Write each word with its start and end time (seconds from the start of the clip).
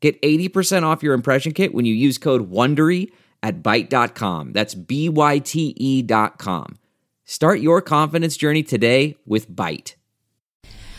Get 0.00 0.20
80% 0.22 0.84
off 0.84 1.02
your 1.02 1.14
impression 1.14 1.52
kit 1.52 1.74
when 1.74 1.84
you 1.84 1.94
use 1.94 2.18
code 2.18 2.50
WONDERY 2.50 3.10
at 3.42 3.62
Byte.com. 3.62 4.52
That's 4.52 4.74
B-Y-T-E 4.74 6.02
dot 6.02 6.38
com. 6.38 6.78
Start 7.24 7.60
your 7.60 7.82
confidence 7.82 8.36
journey 8.36 8.62
today 8.62 9.16
with 9.26 9.50
Byte. 9.50 9.94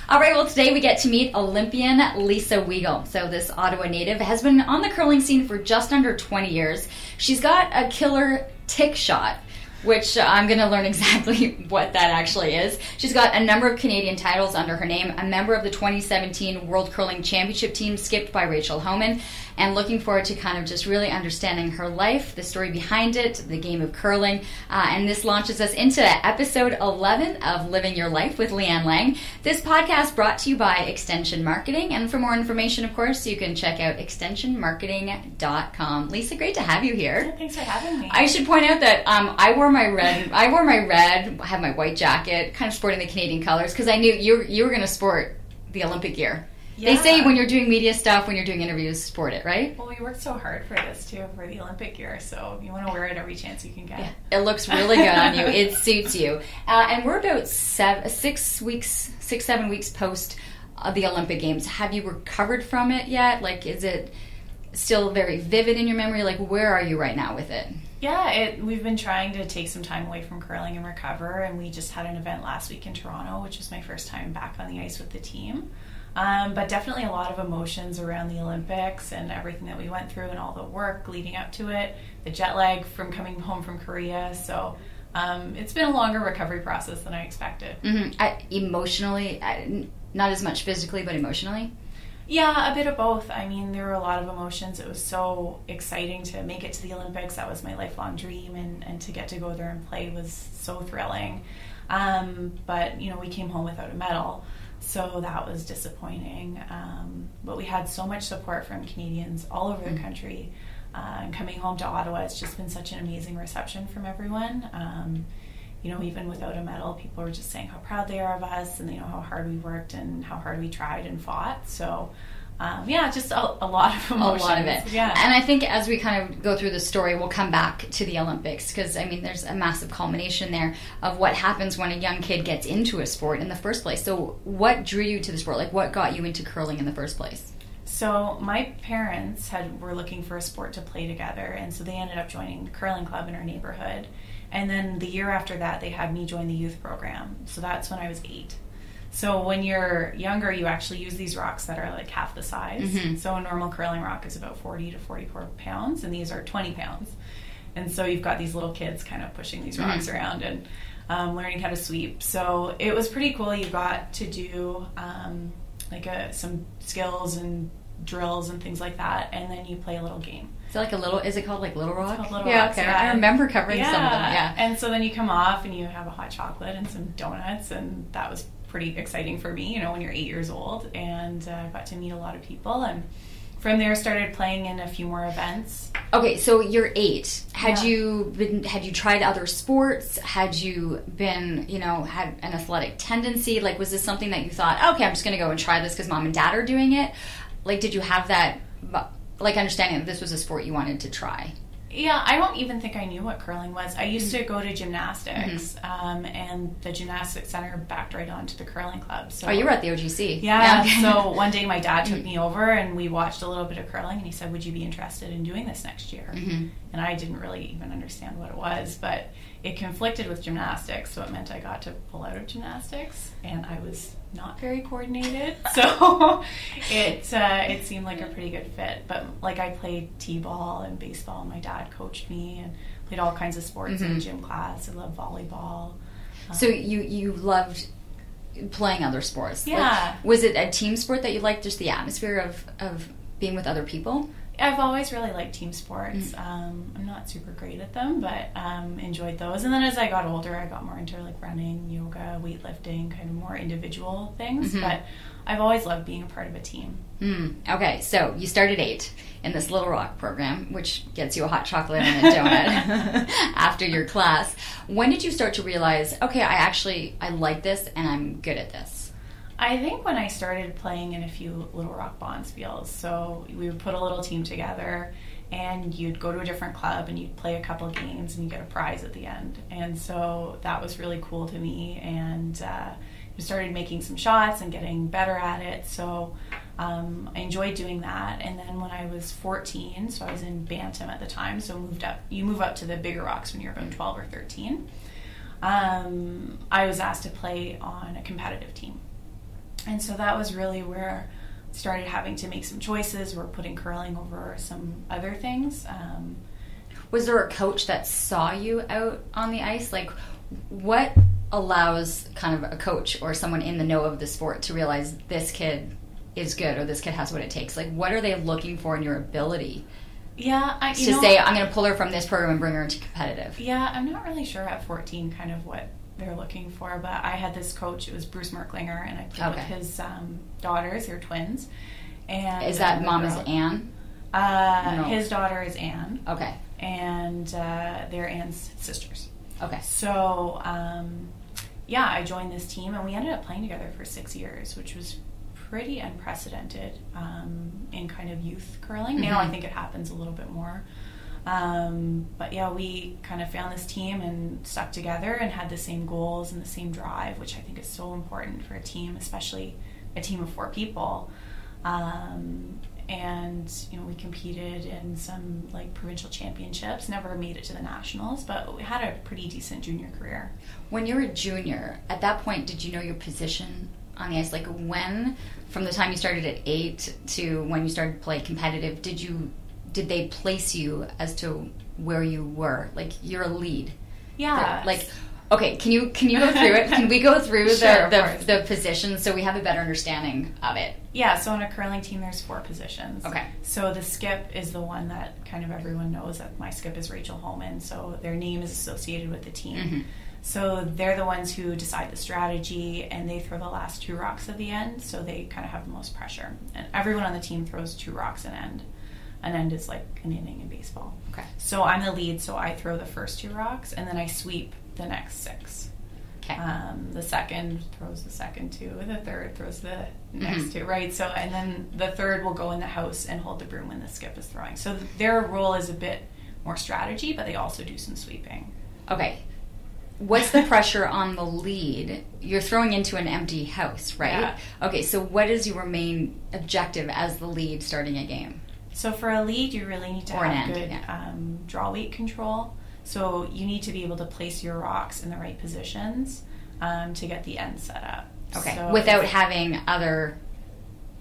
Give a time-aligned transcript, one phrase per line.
[0.09, 3.07] All right, well, today we get to meet Olympian Lisa Weagle.
[3.07, 6.87] So, this Ottawa native has been on the curling scene for just under 20 years.
[7.17, 9.37] She's got a killer tick shot
[9.83, 12.79] which I'm going to learn exactly what that actually is.
[12.97, 16.67] She's got a number of Canadian titles under her name, a member of the 2017
[16.67, 19.21] World Curling Championship team skipped by Rachel Homan,
[19.59, 23.43] and looking forward to kind of just really understanding her life, the story behind it,
[23.47, 24.39] the game of curling.
[24.69, 29.17] Uh, and this launches us into episode 11 of Living Your Life with Leanne Lang.
[29.43, 31.93] This podcast brought to you by Extension Marketing.
[31.93, 36.09] And for more information, of course, you can check out extensionmarketing.com.
[36.09, 37.35] Lisa, great to have you here.
[37.37, 38.09] Thanks for having me.
[38.11, 40.31] I should point out that um, I wore my red.
[40.31, 41.37] I wore my red.
[41.41, 44.43] I have my white jacket, kind of sporting the Canadian colors because I knew you
[44.43, 45.35] you were going to sport
[45.73, 46.47] the Olympic gear.
[46.79, 46.95] Yeah.
[46.95, 49.77] They say when you're doing media stuff, when you're doing interviews, sport it, right?
[49.77, 52.87] Well, we worked so hard for this too, for the Olympic year, so you want
[52.87, 53.99] to wear it every chance you can get.
[53.99, 55.45] Yeah, it looks really good on you.
[55.45, 56.39] It suits you.
[56.67, 60.37] Uh, and we're about seven, six weeks, six, seven weeks post
[60.77, 61.65] uh, the Olympic Games.
[61.65, 63.41] Have you recovered from it yet?
[63.41, 64.13] Like, is it
[64.71, 66.23] still very vivid in your memory?
[66.23, 67.67] Like, where are you right now with it?
[67.99, 71.57] Yeah, it, we've been trying to take some time away from curling and recover, and
[71.57, 74.55] we just had an event last week in Toronto, which was my first time back
[74.57, 75.69] on the ice with the team.
[76.19, 80.11] Um, but definitely a lot of emotions around the Olympics and everything that we went
[80.11, 81.95] through and all the work leading up to it,
[82.25, 84.35] the jet lag from coming home from Korea.
[84.35, 84.75] So
[85.15, 87.77] um, it's been a longer recovery process than I expected.
[87.83, 88.21] Mm-hmm.
[88.21, 91.71] I, emotionally, I, not as much physically, but emotionally.
[92.27, 93.31] Yeah, a bit of both.
[93.31, 94.81] I mean, there were a lot of emotions.
[94.81, 97.37] It was so exciting to make it to the Olympics.
[97.37, 100.33] That was my lifelong dream, and, and to get to go there and play was
[100.53, 101.43] so thrilling.
[101.89, 104.43] Um, but, you know, we came home without a medal,
[104.79, 106.61] so that was disappointing.
[106.69, 110.03] Um, but we had so much support from Canadians all over the Mm-hmm.
[110.03, 110.53] country.
[110.95, 114.67] Uh, and coming home to Ottawa, it's just been such an amazing reception from everyone.
[114.73, 115.25] Um,
[115.83, 118.43] you know, even without a medal, people were just saying how proud they are of
[118.43, 121.69] us and they know how hard we worked and how hard we tried and fought.
[121.69, 122.11] So,
[122.59, 124.41] um, yeah, just a, a lot of emotions.
[124.43, 124.91] a lot of it.
[124.91, 125.13] Yeah.
[125.17, 128.05] And I think as we kind of go through the story, we'll come back to
[128.05, 131.95] the Olympics because I mean, there's a massive culmination there of what happens when a
[131.95, 134.03] young kid gets into a sport in the first place.
[134.03, 135.57] So, what drew you to the sport?
[135.57, 137.53] Like, what got you into curling in the first place?
[137.85, 141.95] So my parents had were looking for a sport to play together, and so they
[141.95, 144.07] ended up joining the curling club in our neighborhood.
[144.51, 147.37] And then the year after that, they had me join the youth program.
[147.45, 148.55] So that's when I was eight.
[149.11, 152.83] So when you're younger, you actually use these rocks that are like half the size.
[152.91, 153.17] Mhm.
[153.17, 156.73] So a normal curling rock is about 40 to 44 pounds, and these are 20
[156.73, 157.09] pounds.
[157.75, 160.13] And so you've got these little kids kind of pushing these rocks Mhm.
[160.13, 160.67] around and
[161.09, 162.21] um, learning how to sweep.
[162.21, 163.53] So it was pretty cool.
[163.55, 165.53] You got to do um,
[165.91, 167.71] like a, some skills and
[168.03, 170.49] drills and things like that, and then you play a little game.
[170.69, 171.17] Is it like a little?
[171.17, 172.17] Is it called like Little Rock?
[172.17, 172.85] called Little yeah, Rocks, okay.
[172.87, 172.95] yeah.
[173.01, 174.33] I remember covering some of them.
[174.33, 174.53] Yeah.
[174.55, 177.71] And so then you come off and you have a hot chocolate and some donuts,
[177.71, 180.89] and that was pretty exciting for me, you know, when you're eight years old.
[180.95, 182.83] And uh, got to meet a lot of people.
[182.83, 183.03] And
[183.59, 185.91] from there, started playing in a few more events.
[186.13, 187.43] Okay, so you're eight.
[187.51, 187.83] Had Yeah.
[187.83, 188.63] you been?
[188.63, 190.17] Had you tried other sports?
[190.19, 191.65] Had you been?
[191.67, 193.59] You know, had an athletic tendency?
[193.59, 195.81] Like, was this something that you thought, okay, I'm just going to go and try
[195.81, 197.11] this because mom and dad are doing it?
[197.65, 198.59] Like, did you have that?
[199.41, 201.53] Like, understanding that this was a sport you wanted to try?
[201.91, 203.95] Yeah, I don't even think I knew what curling was.
[203.95, 204.43] I used Mm-hmm.
[204.43, 209.31] to go to gymnastics, um, and the gymnastics center backed right onto the curling club.
[209.31, 210.41] So Oh, you were at the OGC.
[210.43, 210.81] Yeah.
[210.85, 211.01] okay.
[211.01, 213.87] so one day my dad took me over and we watched a little bit of
[213.87, 216.29] curling and he said, Would you be interested in doing this next year?
[216.33, 216.69] Mhm.
[216.93, 219.27] And I didn't really even understand what it was, but
[219.63, 223.65] it conflicted with gymnastics, so it meant I got to pull out of gymnastics and
[223.65, 225.55] I was not very coordinated.
[225.73, 226.43] So
[226.91, 229.03] it uh, it seemed like a pretty good fit.
[229.07, 232.73] But like I played T ball and baseball, my dad coached me and
[233.07, 234.21] played all kinds of sports in Mhm.
[234.21, 234.87] gym class.
[234.89, 235.93] I loved volleyball.
[236.53, 237.87] So you you loved
[238.71, 239.65] playing other sports.
[239.67, 240.15] Like, Yeah.
[240.23, 241.63] was it a team sport that you liked?
[241.63, 243.09] Just the atmosphere of of
[243.39, 244.29] being with other people?
[244.59, 246.33] I've always really liked team sports.
[246.37, 249.63] Um, I'm not super great at them, but um, enjoyed those.
[249.63, 253.29] And then as I got older, I got more into like running, yoga, weightlifting, kind
[253.29, 254.73] of more individual things.
[254.81, 255.01] But
[255.47, 256.97] I've always loved being a part of a team.
[257.21, 259.11] Mm, okay, so you started eight
[259.43, 263.85] in this Little Rock program, which gets you a hot chocolate and a donut after
[263.85, 264.55] your class.
[264.87, 268.57] When did you start to realize, okay, I actually I like this and I'm good
[268.57, 268.98] at this?
[269.61, 273.79] I think when I started playing in a few Little Rock Bonspiels, so we would
[273.79, 275.13] put a little team together
[275.51, 278.49] and you'd go to a different club and you'd play a couple games and you
[278.49, 279.57] get a prize at the end.
[279.69, 282.93] And so that was really cool to me and uh,
[283.37, 285.85] started making some shots and getting better at it.
[285.85, 286.37] So
[286.77, 288.41] um, I enjoyed doing that.
[288.41, 291.77] And then when I was 14, so I was in Bantam at the time, so
[291.77, 292.21] moved up.
[292.29, 294.89] You move up to the bigger rocks when you're about 12 or 13.
[295.61, 299.01] Um, I was asked to play on a competitive team.
[299.87, 301.29] And so that was really where
[301.71, 303.35] I started having to make some choices.
[303.35, 305.85] We're putting curling over some other things.
[305.87, 306.37] Um,
[307.11, 309.91] Was there a coach that saw you out on the ice?
[309.91, 310.11] Like,
[310.69, 311.13] what
[311.51, 315.17] allows kind of a coach or someone in the know of the sport to realize
[315.27, 315.95] this kid
[316.35, 317.75] is good or this kid has what it takes?
[317.75, 319.85] Like, what are they looking for in your ability
[320.37, 322.73] yeah, I, to know, say, I'm going to pull her from this program and bring
[322.73, 323.59] her into competitive?
[323.59, 327.31] Yeah, I'm not really sure at 14 kind of what they're looking for, but I
[327.31, 328.07] had this coach.
[328.07, 329.55] It was Bruce Merklinger, and I played Okay.
[329.71, 331.07] with his um, daughters.
[331.07, 331.67] They're twins.
[332.27, 333.91] And Is that mom is Anne?
[334.33, 335.03] Uh, No.
[335.05, 336.53] His daughter is Anne, Okay.
[336.79, 339.29] and uh, they're Anne's sisters.
[339.61, 339.79] Okay.
[339.81, 341.29] So, um,
[341.87, 344.95] yeah, I joined this team, and we ended up playing together for six years, which
[344.95, 345.17] was
[345.55, 349.19] pretty unprecedented um, in kind of youth curling.
[349.21, 349.51] Now I Mhm.
[349.51, 350.83] think it happens a little bit more.
[351.45, 355.77] Um, but yeah, we kind of found this team and stuck together and had the
[355.77, 359.15] same goals and the same drive, which I think is so important for a team,
[359.15, 359.75] especially
[360.15, 361.31] a team of four people.
[361.83, 367.09] Um, and you know, we competed in some like provincial championships.
[367.09, 370.51] Never made it to the nationals, but we had a pretty decent junior career.
[370.91, 374.37] When you were a junior, at that point, did you know your position on the
[374.37, 374.53] ice?
[374.53, 375.35] Like when,
[375.69, 379.19] from the time you started at eight to when you started to play competitive, did
[379.19, 379.49] you
[379.91, 382.89] did they place you as to where you were?
[382.95, 383.91] Like you're a lead.
[384.37, 385.09] Yeah, Like,
[385.51, 386.87] okay, can you can you go through it?
[386.89, 390.53] Can we go through Sure, the, the the positions so we have a better understanding
[390.63, 390.95] of it?
[391.11, 391.37] yeah.
[391.37, 393.25] So on a curling team, there's four positions.
[393.25, 393.45] Okay.
[393.63, 397.09] So the skip is the one that kind of everyone knows that my skip is
[397.11, 397.79] Rachel Homan.
[397.81, 399.77] So their name is associated with the team.
[399.77, 400.03] Mhm.
[400.41, 404.47] So they're the ones who decide the strategy and they throw the last two rocks
[404.47, 405.01] at the end.
[405.01, 406.55] So they kind of have the most pressure.
[406.73, 408.83] And everyone on the team throws two rocks an end.
[409.41, 411.15] An end is like an inning in baseball.
[411.31, 411.43] Okay.
[411.57, 414.73] So I'm the lead, so I throw the first two rocks and then I sweep
[414.95, 415.89] the next six.
[416.43, 416.55] Okay.
[416.55, 420.73] Um, the second throws the second two, the third throws the next Mhm.
[420.73, 421.13] two, right?
[421.13, 423.99] So, and then the third will go in the house and hold the broom when
[424.01, 424.75] the skip is throwing.
[424.75, 426.23] So their role is a bit
[426.65, 428.73] more strategy, but they also do some sweeping.
[429.09, 429.43] Okay.
[430.17, 432.25] What's the pressure on the lead?
[432.41, 434.31] You're throwing into an empty house, right?
[434.31, 434.57] Yeah.
[434.81, 438.59] Okay, so what is your main objective as the lead starting a game?
[438.99, 441.29] So for a lead, you really need to Or have end, good yeah.
[441.29, 442.75] um, draw weight control.
[443.05, 446.43] So you need to be able to place your rocks in the right positions
[446.81, 448.25] um, to get the end set up.
[448.57, 448.75] Okay.
[448.75, 450.37] So Without having other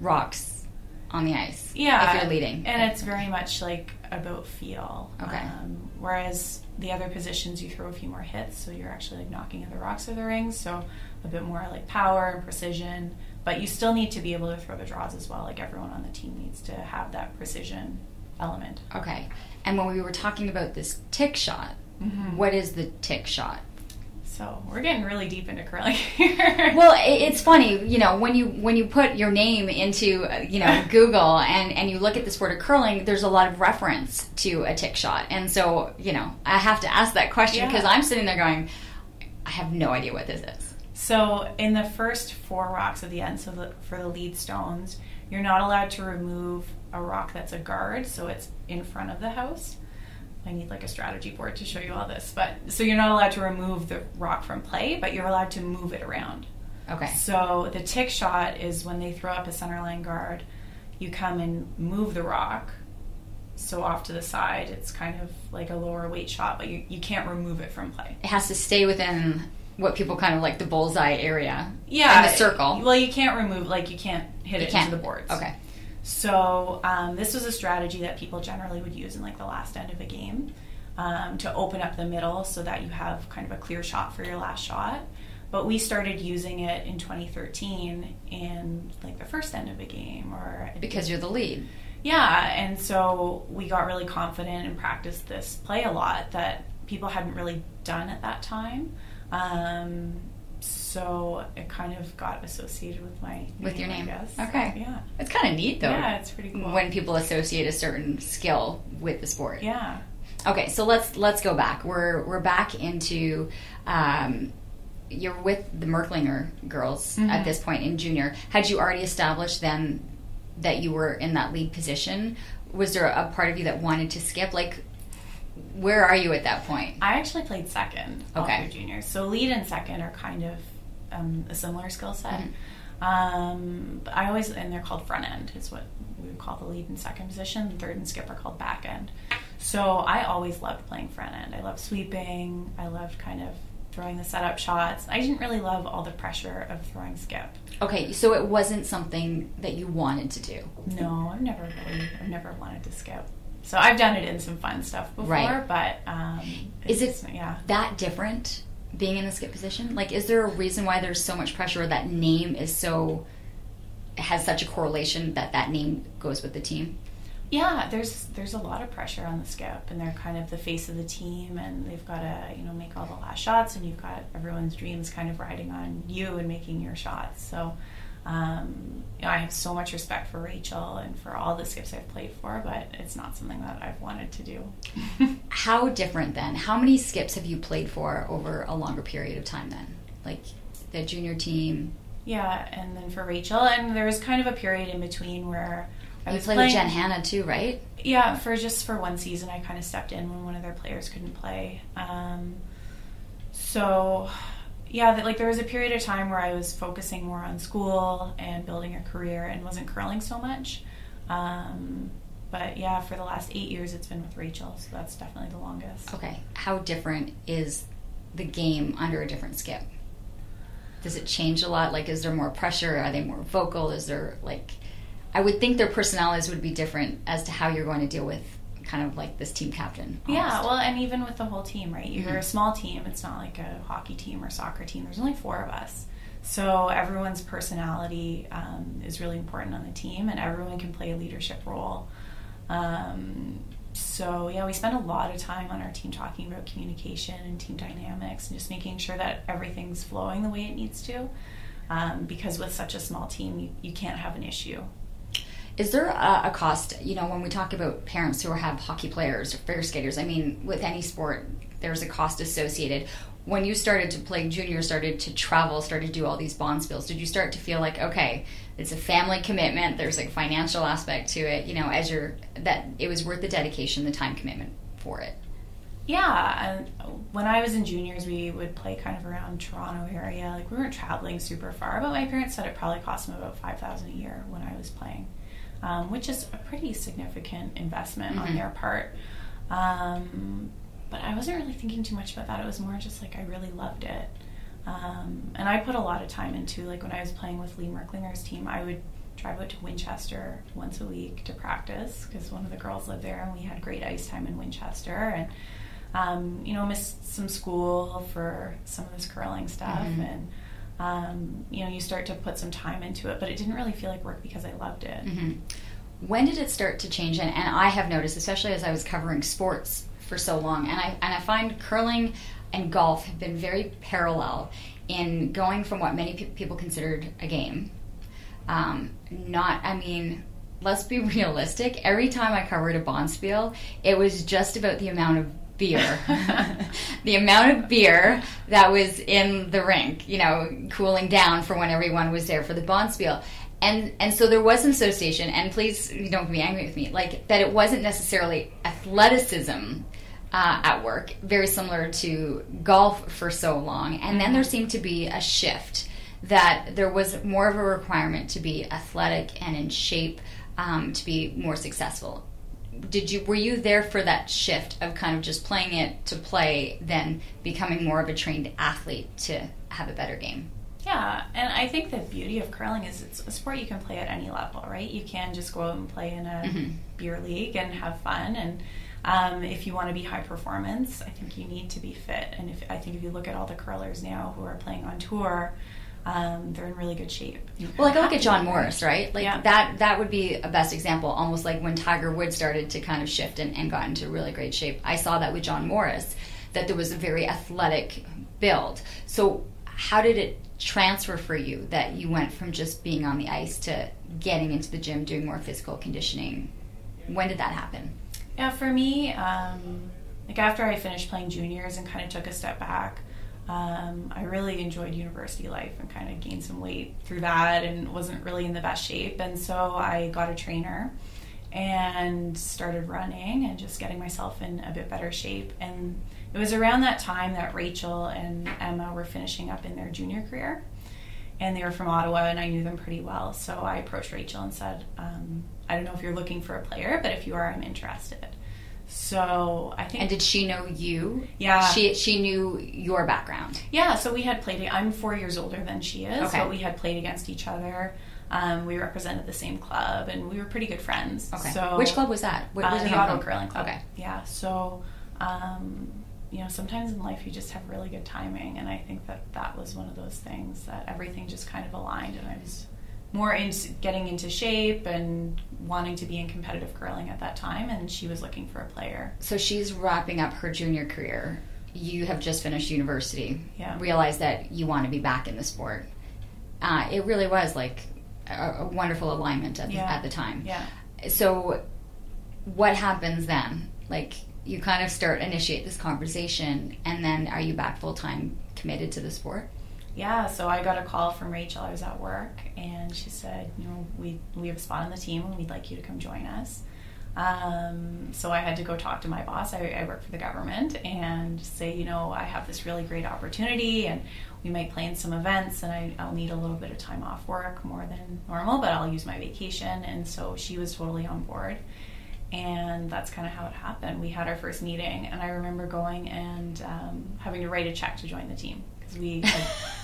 [0.00, 0.66] rocks
[1.12, 1.72] on the ice.
[1.76, 2.66] Yeah, If you're leading.
[2.66, 5.12] and it's very much like about feel.
[5.22, 5.36] Okay.
[5.38, 9.30] Um, whereas the other positions, you throw a few more hits, so you're actually like
[9.30, 10.84] knocking at the rocks or the rings, so
[11.24, 13.16] a bit more like power and precision.
[13.48, 15.42] But you still need to be able to throw the draws as well.
[15.42, 17.98] Like everyone on the team needs to have that precision
[18.38, 18.80] element.
[18.94, 19.26] Okay.
[19.64, 21.74] And when we were talking about this tick shot,
[22.36, 23.60] what is the tick shot?
[24.24, 26.74] So we're getting really deep into curling here.
[26.76, 30.60] Well, it's funny, you know, when you when you put your name into uh, you
[30.60, 33.60] know Google and and you look at the sport of curling, there's a lot of
[33.62, 37.60] reference to a tick shot, and so you know I have to ask that question
[37.60, 37.68] Yeah.
[37.68, 38.68] because I'm sitting there going,
[39.46, 40.67] I have no idea what this is.
[41.00, 44.98] So in the first four rocks at the end, so the, for the lead stones,
[45.30, 49.20] you're not allowed to remove a rock that's a guard, so it's in front of
[49.20, 49.76] the house.
[50.44, 53.12] I need like a strategy board to show you all this, but so you're not
[53.12, 56.46] allowed to remove the rock from play, but you're allowed to move it around.
[56.90, 57.06] Okay.
[57.14, 60.42] So the tick shot is when they throw up a center line guard,
[60.98, 62.70] you come and move the rock.
[63.54, 66.82] So off to the side, it's kind of like a lower weight shot, but you,
[66.88, 68.16] you can't remove it from play.
[68.24, 69.44] It has to stay within
[69.78, 71.72] what people kind of like the bullseye area.
[71.88, 72.80] Yeah, And the circle.
[72.84, 74.86] Well, you can't remove like you can't hit You it can't.
[74.86, 75.30] into the boards.
[75.30, 75.54] Okay.
[76.02, 79.76] So um, this was a strategy that people generally would use in like the last
[79.76, 80.52] end of a game
[80.96, 84.14] um, to open up the middle so that you have kind of a clear shot
[84.14, 85.00] for your last shot.
[85.50, 90.34] But we started using it in 2013 in like the first end of a game
[90.34, 91.66] or Because you're the lead.
[92.02, 97.08] Yeah, and so we got really confident and practiced this play a lot that people
[97.08, 98.94] hadn't really done at that time.
[99.32, 100.14] Um,
[100.60, 104.06] so it kind of got associated with my with your I name.
[104.06, 104.34] guess.
[104.38, 104.74] Okay.
[104.76, 104.98] Yeah.
[105.20, 105.90] It's kind of neat though.
[105.90, 106.72] Yeah, it's pretty cool.
[106.72, 109.62] When people associate a certain skill with the sport.
[109.62, 109.98] yeah.
[110.46, 111.84] Okay, so let's let's go back.
[111.84, 113.50] We're we're back into
[113.86, 114.52] um,
[115.10, 117.30] you're with the Merklinger girls Mm-hmm.
[117.30, 118.34] at this point in junior.
[118.50, 120.00] Had you already established then
[120.60, 122.36] that you were in that lead position?
[122.72, 124.52] Was there a part of you that wanted to skip?
[124.52, 124.84] Like,
[125.74, 126.96] where are you at that point?
[127.02, 128.62] I actually played second all Okay.
[128.62, 129.06] through juniors.
[129.06, 130.56] So lead and second are kind of
[131.12, 132.40] um, a similar skill set.
[132.40, 133.04] Mm-hmm.
[133.04, 135.84] Um, but I always and they're called front end is what
[136.20, 137.68] we would call the lead and second position.
[137.68, 139.10] The third and skip are called back end.
[139.58, 141.54] So I always loved playing front end.
[141.54, 142.72] I loved sweeping.
[142.78, 143.50] I loved kind of
[143.92, 145.06] throwing the setup shots.
[145.08, 147.46] I didn't really love all the pressure of throwing skip.
[147.82, 150.60] Okay, so it wasn't something that you wanted to do.
[151.00, 153.26] No, I've never really, I've never wanted to skip.
[153.68, 155.68] So I've done it in some fun stuff before, Right.
[155.68, 156.40] but um,
[156.86, 157.58] Is it yeah?
[157.66, 158.62] that different
[158.96, 159.94] being in the skip position?
[159.94, 161.82] Like, is there a reason why there's so much pressure?
[161.82, 163.26] Or that name is so
[164.16, 166.96] has such a correlation that that name goes with the team.
[167.50, 170.56] Yeah, there's there's a lot of pressure on the skip, and they're kind of the
[170.56, 173.76] face of the team, and they've got to you know make all the last shots,
[173.76, 177.42] and you've got everyone's dreams kind of riding on you and making your shots.
[177.44, 177.76] So,
[178.28, 181.92] um, you know, I have so much respect for Rachel and for all the skips
[181.92, 184.72] I've played for, but it's not something that I've wanted to do.
[185.48, 186.54] How different then?
[186.54, 189.96] How many skips have you played for over a longer period of time then?
[190.24, 190.42] Like
[190.92, 191.92] the junior team.
[192.24, 195.88] yeah, and then for Rachel, and there was kind of a period in between where
[196.26, 196.68] I You was played playing.
[196.68, 197.80] with Jenn Hanna too, right?
[198.04, 200.74] Yeah, for just for one season, I kind of stepped in when one of their
[200.74, 201.80] players couldn't play.
[201.96, 202.54] Um,
[203.52, 204.30] so,
[204.90, 207.58] yeah, that, like there was a period of time where I was focusing more on
[207.58, 210.82] school and building a career and wasn't curling so much.
[211.28, 212.10] Um,
[212.50, 215.58] but yeah, for the last eight years, it's been with Rachel, so that's definitely the
[215.58, 216.14] longest.
[216.14, 216.40] Okay.
[216.54, 217.84] How different is
[218.34, 219.82] the game under a different skip?
[221.02, 221.92] Does it change a lot?
[221.92, 222.96] Like, is there more pressure?
[222.96, 223.90] Are they more vocal?
[223.90, 224.72] Is there like,
[225.34, 228.24] I would think their personalities would be different as to how you're going to deal
[228.24, 228.57] with
[228.88, 230.20] kind of like this team captain.
[230.26, 232.08] Yeah, well, and even with the whole team, right?
[232.10, 232.38] You're Mhm.
[232.38, 233.04] a small team.
[233.06, 235.04] It's not like a hockey team or soccer team.
[235.04, 236.06] There's only four of us.
[236.42, 241.16] So everyone's personality um, is really important on the team, and everyone can play a
[241.16, 242.08] leadership role.
[242.70, 243.60] Um,
[243.92, 247.60] so yeah, we spend a lot of time on our team talking about communication and
[247.60, 251.28] team dynamics, and just making sure that everything's flowing the way it needs to.
[251.90, 254.82] Um, because with such a small team, you, you can't have an issue.
[255.78, 257.00] Is there a, a cost?
[257.00, 260.24] You know, when we talk about parents who have hockey players or figure skaters, I
[260.24, 261.48] mean, with any sport,
[261.80, 263.08] there's a cost associated.
[263.44, 267.06] When you started to play junior, started to travel, started to do all these bonspiels,
[267.06, 268.44] did you start to feel like, okay,
[268.76, 269.96] it's a family commitment.
[269.96, 271.66] There's like financial aspect to it.
[271.66, 275.34] You know, as you're that it was worth the dedication, the time commitment for it.
[276.06, 276.84] Yeah,
[277.32, 280.48] when I was in juniors, we would play kind of around Toronto area.
[280.56, 283.58] Like we weren't traveling super far, but my parents said it probably cost them about
[283.58, 285.26] five thousand a year when I was playing,
[285.82, 288.40] um, which is a pretty significant investment Mhm.
[288.48, 289.14] on their part.
[289.70, 290.70] Um,
[291.10, 292.60] but I wasn't really thinking too much about that.
[292.60, 294.28] It was more just like I really loved it,
[294.86, 297.76] um, and I put a lot of time into like when I was playing with
[297.78, 299.02] Lee Merklinger's team, I would
[299.36, 303.22] drive out to Winchester once a week to practice because one of the girls lived
[303.22, 305.48] there and we had great ice time in Winchester and
[306.14, 310.28] um, you know missed some school for some of this curling stuff Mhm.
[310.32, 310.48] and
[310.98, 313.92] um, you know you start to put some time into it but it didn't really
[313.92, 315.20] feel like work because I loved it.
[315.26, 315.52] hmm
[316.20, 317.38] When did it start to change?
[317.38, 320.98] And, and I have noticed, especially as I was covering sports for so long, and
[320.98, 322.34] I and I find curling
[322.72, 324.70] and golf have been very parallel
[325.08, 327.90] in going from what many pe- people considered a game.
[328.68, 330.44] Um, not, I mean,
[330.82, 332.04] let's be realistic.
[332.04, 333.74] Every time I covered a Bonspiel,
[334.04, 335.46] it was just about the amount of
[335.78, 336.18] beer,
[337.24, 341.90] the amount of beer that was in the rink, you know, cooling down for when
[341.90, 343.42] everyone was there for the Bonspiel.
[343.80, 347.46] And and so there was an association, and please don't be angry with me, like
[347.46, 350.00] that it wasn't necessarily athleticism
[350.52, 354.16] uh, at work, very similar to golf for so long.
[354.16, 356.08] And then there seemed to be a shift
[356.44, 360.40] that there was more of a requirement to be athletic and in shape
[360.76, 362.47] um, to be more successful.
[363.10, 366.36] Did you were you there for that shift of kind of just playing it to
[366.36, 370.70] play, then becoming more of a trained athlete to have a better game?
[371.06, 374.18] Yeah, and I think the beauty of curling is it's a sport you can play
[374.18, 375.08] at any level, right?
[375.08, 376.96] You can just go out and play in a Mhm.
[377.16, 378.56] beer league and have fun.
[378.56, 378.82] And
[379.24, 382.54] um, if you want to be high performance, I think you need to be fit.
[382.58, 385.04] And if I think if you look at all the curlers now who are playing
[385.04, 385.72] on tour,
[386.28, 387.56] Um, they're in really good shape.
[387.96, 389.34] Well, like I look at John Morris, right?
[389.34, 389.62] Like Yeah.
[389.62, 393.22] that that would be a best example, almost like when Tiger Woods started to kind
[393.22, 395.00] of shift and, and got into really great shape.
[395.04, 396.36] I saw that with John Morris,
[396.74, 398.24] that there was a very athletic
[398.60, 399.00] build.
[399.24, 403.48] So how did it transfer for you that you went from just being on the
[403.48, 406.70] ice to getting into the gym, doing more physical conditioning?
[407.26, 408.12] When did that happen?
[408.58, 410.10] Yeah, for me, um,
[410.46, 413.20] like after I finished playing juniors and kind of took a step back,
[413.68, 418.08] um, I really enjoyed university life and kind of gained some weight through that and
[418.12, 419.40] wasn't really in the best shape.
[419.40, 421.12] And so I got a trainer
[421.70, 425.72] and started running and just getting myself in a bit better shape.
[425.80, 426.18] And
[426.54, 430.46] it was around that time that Rachel and Emma were finishing up in their junior
[430.48, 430.82] career.
[431.60, 433.52] And they were from Ottawa, and I knew them pretty well.
[433.52, 436.82] So I approached Rachel and said, um, I don't know if you're looking for a
[436.82, 438.46] player, but if you are, I'm interested.
[439.08, 441.48] So I think And did she know you?
[441.58, 441.84] Yeah.
[441.88, 443.80] She she knew your background.
[443.90, 444.86] Yeah, so we had played.
[444.88, 446.58] I'm four years older than she is, Okay.
[446.58, 448.14] but we had played against each other.
[448.50, 451.50] Um, we represented the same club, and we were pretty good friends.
[451.52, 451.70] Okay.
[451.70, 452.68] So Which club was that?
[452.74, 453.42] Where, Uh, your the Ottawa?
[453.42, 453.86] Curling Club.
[453.86, 454.00] Okay.
[454.16, 454.42] Yeah.
[454.44, 455.02] So,
[455.40, 456.10] um,
[456.50, 459.50] you know, sometimes in life you just have really good timing, and I think that
[459.52, 462.86] that was one of those things that everything just kind of aligned, and I was
[463.32, 467.90] more into getting into shape and wanting to be in competitive curling at that time,
[467.90, 469.34] and she was looking for a player.
[469.40, 471.60] So she's wrapping up her junior career.
[471.94, 473.60] You have just finished university.
[473.78, 473.96] Yeah.
[473.98, 476.06] Realize that you want to be back in the sport.
[476.80, 478.00] Uh, it really was like
[478.46, 480.04] a, a wonderful alignment at, Yeah.
[480.04, 480.62] at the time.
[480.64, 480.86] Yeah.
[481.28, 481.82] So,
[482.64, 483.90] what happens then?
[484.08, 488.56] Like you kind of start initiate this conversation, and then are you back full time
[488.76, 489.68] committed to the sport?
[490.18, 491.82] Yeah, so I got a call from Rachel.
[491.82, 495.10] I was at work, and she said, "You know, we we have a spot on
[495.10, 496.82] the team, and we'd like you to come join us."
[497.36, 499.72] Um, so I had to go talk to my boss.
[499.72, 503.24] I, I work for the government, and say, you know, I have this really great
[503.26, 504.22] opportunity, and
[504.64, 507.46] we might plan some events, and I, I'll need a little bit of time off
[507.46, 510.02] work more than normal, but I'll use my vacation.
[510.02, 511.78] And so she was totally on board
[512.50, 514.18] and that's kind of how it happened.
[514.22, 517.92] We had our first meeting, and I remember going and um, having to write a
[517.92, 518.82] check to join the team
[519.16, 519.44] we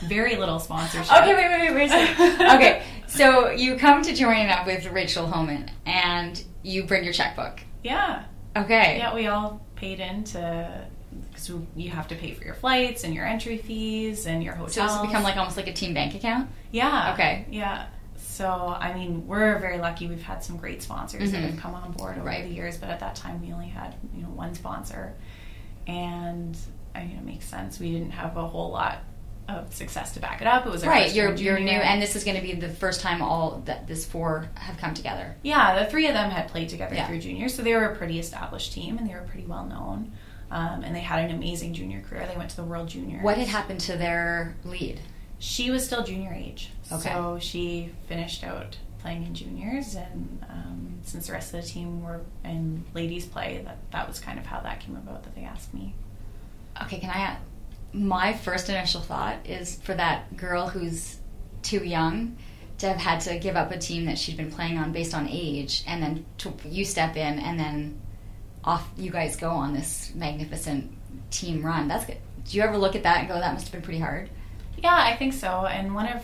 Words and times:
very 0.04 0.36
little 0.36 0.58
sponsorship. 0.58 1.12
Okay, 1.12 1.34
wait, 1.34 1.48
wait, 1.48 1.74
wait, 1.74 1.90
wait 1.90 2.40
okay, 2.54 2.82
so 3.06 3.50
you 3.50 3.76
come 3.76 4.02
to 4.02 4.14
join 4.14 4.48
up 4.48 4.66
with 4.66 4.86
Rachel 4.86 5.26
Homan, 5.26 5.70
and 5.86 6.42
you 6.62 6.84
bring 6.84 7.04
your 7.04 7.12
checkbook. 7.12 7.60
Yeah, 7.82 8.24
Okay. 8.56 8.98
yeah, 8.98 9.14
we 9.14 9.26
all 9.26 9.60
paid 9.76 10.00
into 10.00 10.86
because 11.32 11.50
you 11.76 11.90
have 11.90 12.08
to 12.08 12.14
pay 12.16 12.32
for 12.32 12.44
your 12.44 12.54
flights 12.54 13.04
and 13.04 13.14
your 13.14 13.24
entry 13.26 13.58
fees 13.58 14.26
and 14.26 14.42
your 14.42 14.54
hotels. 14.54 14.74
So 14.74 14.82
has 14.98 15.06
become 15.06 15.22
like 15.22 15.36
almost 15.36 15.56
like 15.56 15.66
a 15.68 15.72
team 15.72 15.94
bank 15.94 16.14
account. 16.14 16.48
yeah, 16.72 17.12
Okay. 17.14 17.46
yeah. 17.50 17.86
So 18.16 18.48
I 18.80 18.92
mean, 18.94 19.26
we're 19.28 19.58
very 19.60 19.78
lucky. 19.78 20.08
We've 20.08 20.22
had 20.22 20.42
some 20.42 20.56
great 20.56 20.82
sponsors 20.82 21.30
that 21.30 21.42
Mhm. 21.42 21.50
have 21.52 21.60
come 21.60 21.74
on 21.74 21.92
board 21.92 22.16
over 22.16 22.26
Right. 22.26 22.42
the 22.44 22.50
years, 22.52 22.78
but 22.78 22.88
at 22.90 22.98
that 23.00 23.14
time 23.14 23.40
we 23.40 23.52
only 23.52 23.68
had 23.68 23.94
you 24.16 24.22
know 24.22 24.28
one 24.30 24.54
sponsor, 24.54 25.12
and 25.86 26.56
I 26.94 27.04
mean 27.04 27.16
it 27.18 27.24
makes 27.24 27.46
sense. 27.46 27.78
We 27.78 27.92
didn't 27.92 28.12
have 28.12 28.36
a 28.36 28.46
whole 28.46 28.70
lot 28.70 28.98
of 29.48 29.74
success 29.74 30.12
to 30.12 30.20
back 30.20 30.40
it 30.40 30.46
up. 30.46 30.64
It 30.66 30.70
was 30.70 30.84
our 30.84 30.90
Right. 30.90 31.12
You're 31.12 31.34
you're 31.34 31.58
new, 31.58 31.70
and 31.70 32.00
this 32.00 32.16
is 32.16 32.24
going 32.24 32.36
to 32.36 32.42
be 32.42 32.54
the 32.54 32.68
first 32.70 33.00
time 33.02 33.20
all 33.20 33.62
that 33.66 33.86
this 33.86 34.06
four 34.06 34.48
have 34.54 34.78
come 34.78 34.94
together. 34.94 35.36
Yeah, 35.42 35.82
the 35.84 35.90
three 35.90 36.06
of 36.06 36.14
them 36.14 36.30
had 36.30 36.48
played 36.48 36.68
together 36.70 36.94
Yeah. 36.94 37.06
through 37.06 37.20
junior, 37.20 37.48
so 37.48 37.62
they 37.62 37.74
were 37.74 37.84
a 37.86 37.96
pretty 37.96 38.18
established 38.18 38.72
team 38.72 38.96
and 38.96 39.08
they 39.08 39.12
were 39.14 39.20
pretty 39.22 39.46
well 39.46 39.64
known. 39.66 40.12
Um, 40.50 40.82
and 40.84 40.94
they 40.94 41.00
had 41.00 41.18
an 41.28 41.34
amazing 41.34 41.74
junior 41.74 42.00
career. 42.00 42.26
They 42.30 42.36
went 42.36 42.50
to 42.50 42.56
the 42.56 42.64
World 42.64 42.88
Junior. 42.88 43.20
What 43.22 43.38
had 43.38 43.48
happened 43.48 43.80
to 43.80 43.96
their 43.96 44.54
lead? 44.64 45.00
She 45.40 45.70
was 45.70 45.84
still 45.84 46.04
junior 46.04 46.32
age, 46.32 46.70
Okay. 46.92 47.08
so 47.10 47.38
she 47.40 47.90
finished 48.08 48.44
out 48.44 48.76
playing 49.00 49.24
in 49.26 49.34
juniors. 49.34 49.94
And 49.96 50.44
um, 50.48 50.98
since 51.02 51.26
the 51.26 51.32
rest 51.32 51.52
of 51.52 51.60
the 51.62 51.66
team 51.68 52.02
were 52.04 52.20
in 52.44 52.84
ladies 52.94 53.26
play, 53.26 53.62
that 53.64 53.78
that 53.90 54.06
was 54.06 54.20
kind 54.20 54.38
of 54.38 54.46
how 54.46 54.60
that 54.60 54.80
came 54.80 54.96
about. 54.96 55.24
That 55.24 55.34
they 55.34 55.42
asked 55.42 55.74
me. 55.74 55.94
Okay, 56.82 56.98
can 56.98 57.10
I? 57.10 57.36
My 57.92 58.32
first 58.32 58.68
initial 58.68 59.00
thought 59.00 59.46
is 59.46 59.76
for 59.82 59.94
that 59.94 60.36
girl 60.36 60.68
who's 60.68 61.18
too 61.62 61.78
young 61.78 62.36
to 62.78 62.88
have 62.88 62.96
had 62.96 63.20
to 63.20 63.38
give 63.38 63.56
up 63.56 63.70
a 63.70 63.78
team 63.78 64.06
that 64.06 64.18
she'd 64.18 64.36
been 64.36 64.50
playing 64.50 64.78
on 64.78 64.92
based 64.92 65.14
on 65.14 65.28
age, 65.28 65.84
and 65.86 66.02
then 66.02 66.26
to, 66.38 66.52
you 66.64 66.84
step 66.84 67.16
in, 67.16 67.38
and 67.38 67.58
then 67.58 68.00
off 68.64 68.88
you 68.96 69.10
guys 69.10 69.36
go 69.36 69.50
on 69.50 69.72
this 69.74 70.12
magnificent 70.14 70.92
team 71.30 71.64
run. 71.64 71.86
That's 71.86 72.04
good. 72.04 72.18
Do 72.44 72.56
you 72.56 72.62
ever 72.62 72.76
look 72.76 72.96
at 72.96 73.04
that 73.04 73.18
and 73.20 73.28
go, 73.28 73.34
"That 73.34 73.52
must 73.52 73.66
have 73.66 73.72
been 73.72 73.82
pretty 73.82 74.00
hard"? 74.00 74.28
Yeah, 74.76 74.94
I 74.96 75.16
think 75.16 75.32
so. 75.32 75.66
And 75.66 75.94
one 75.94 76.08
of 76.08 76.22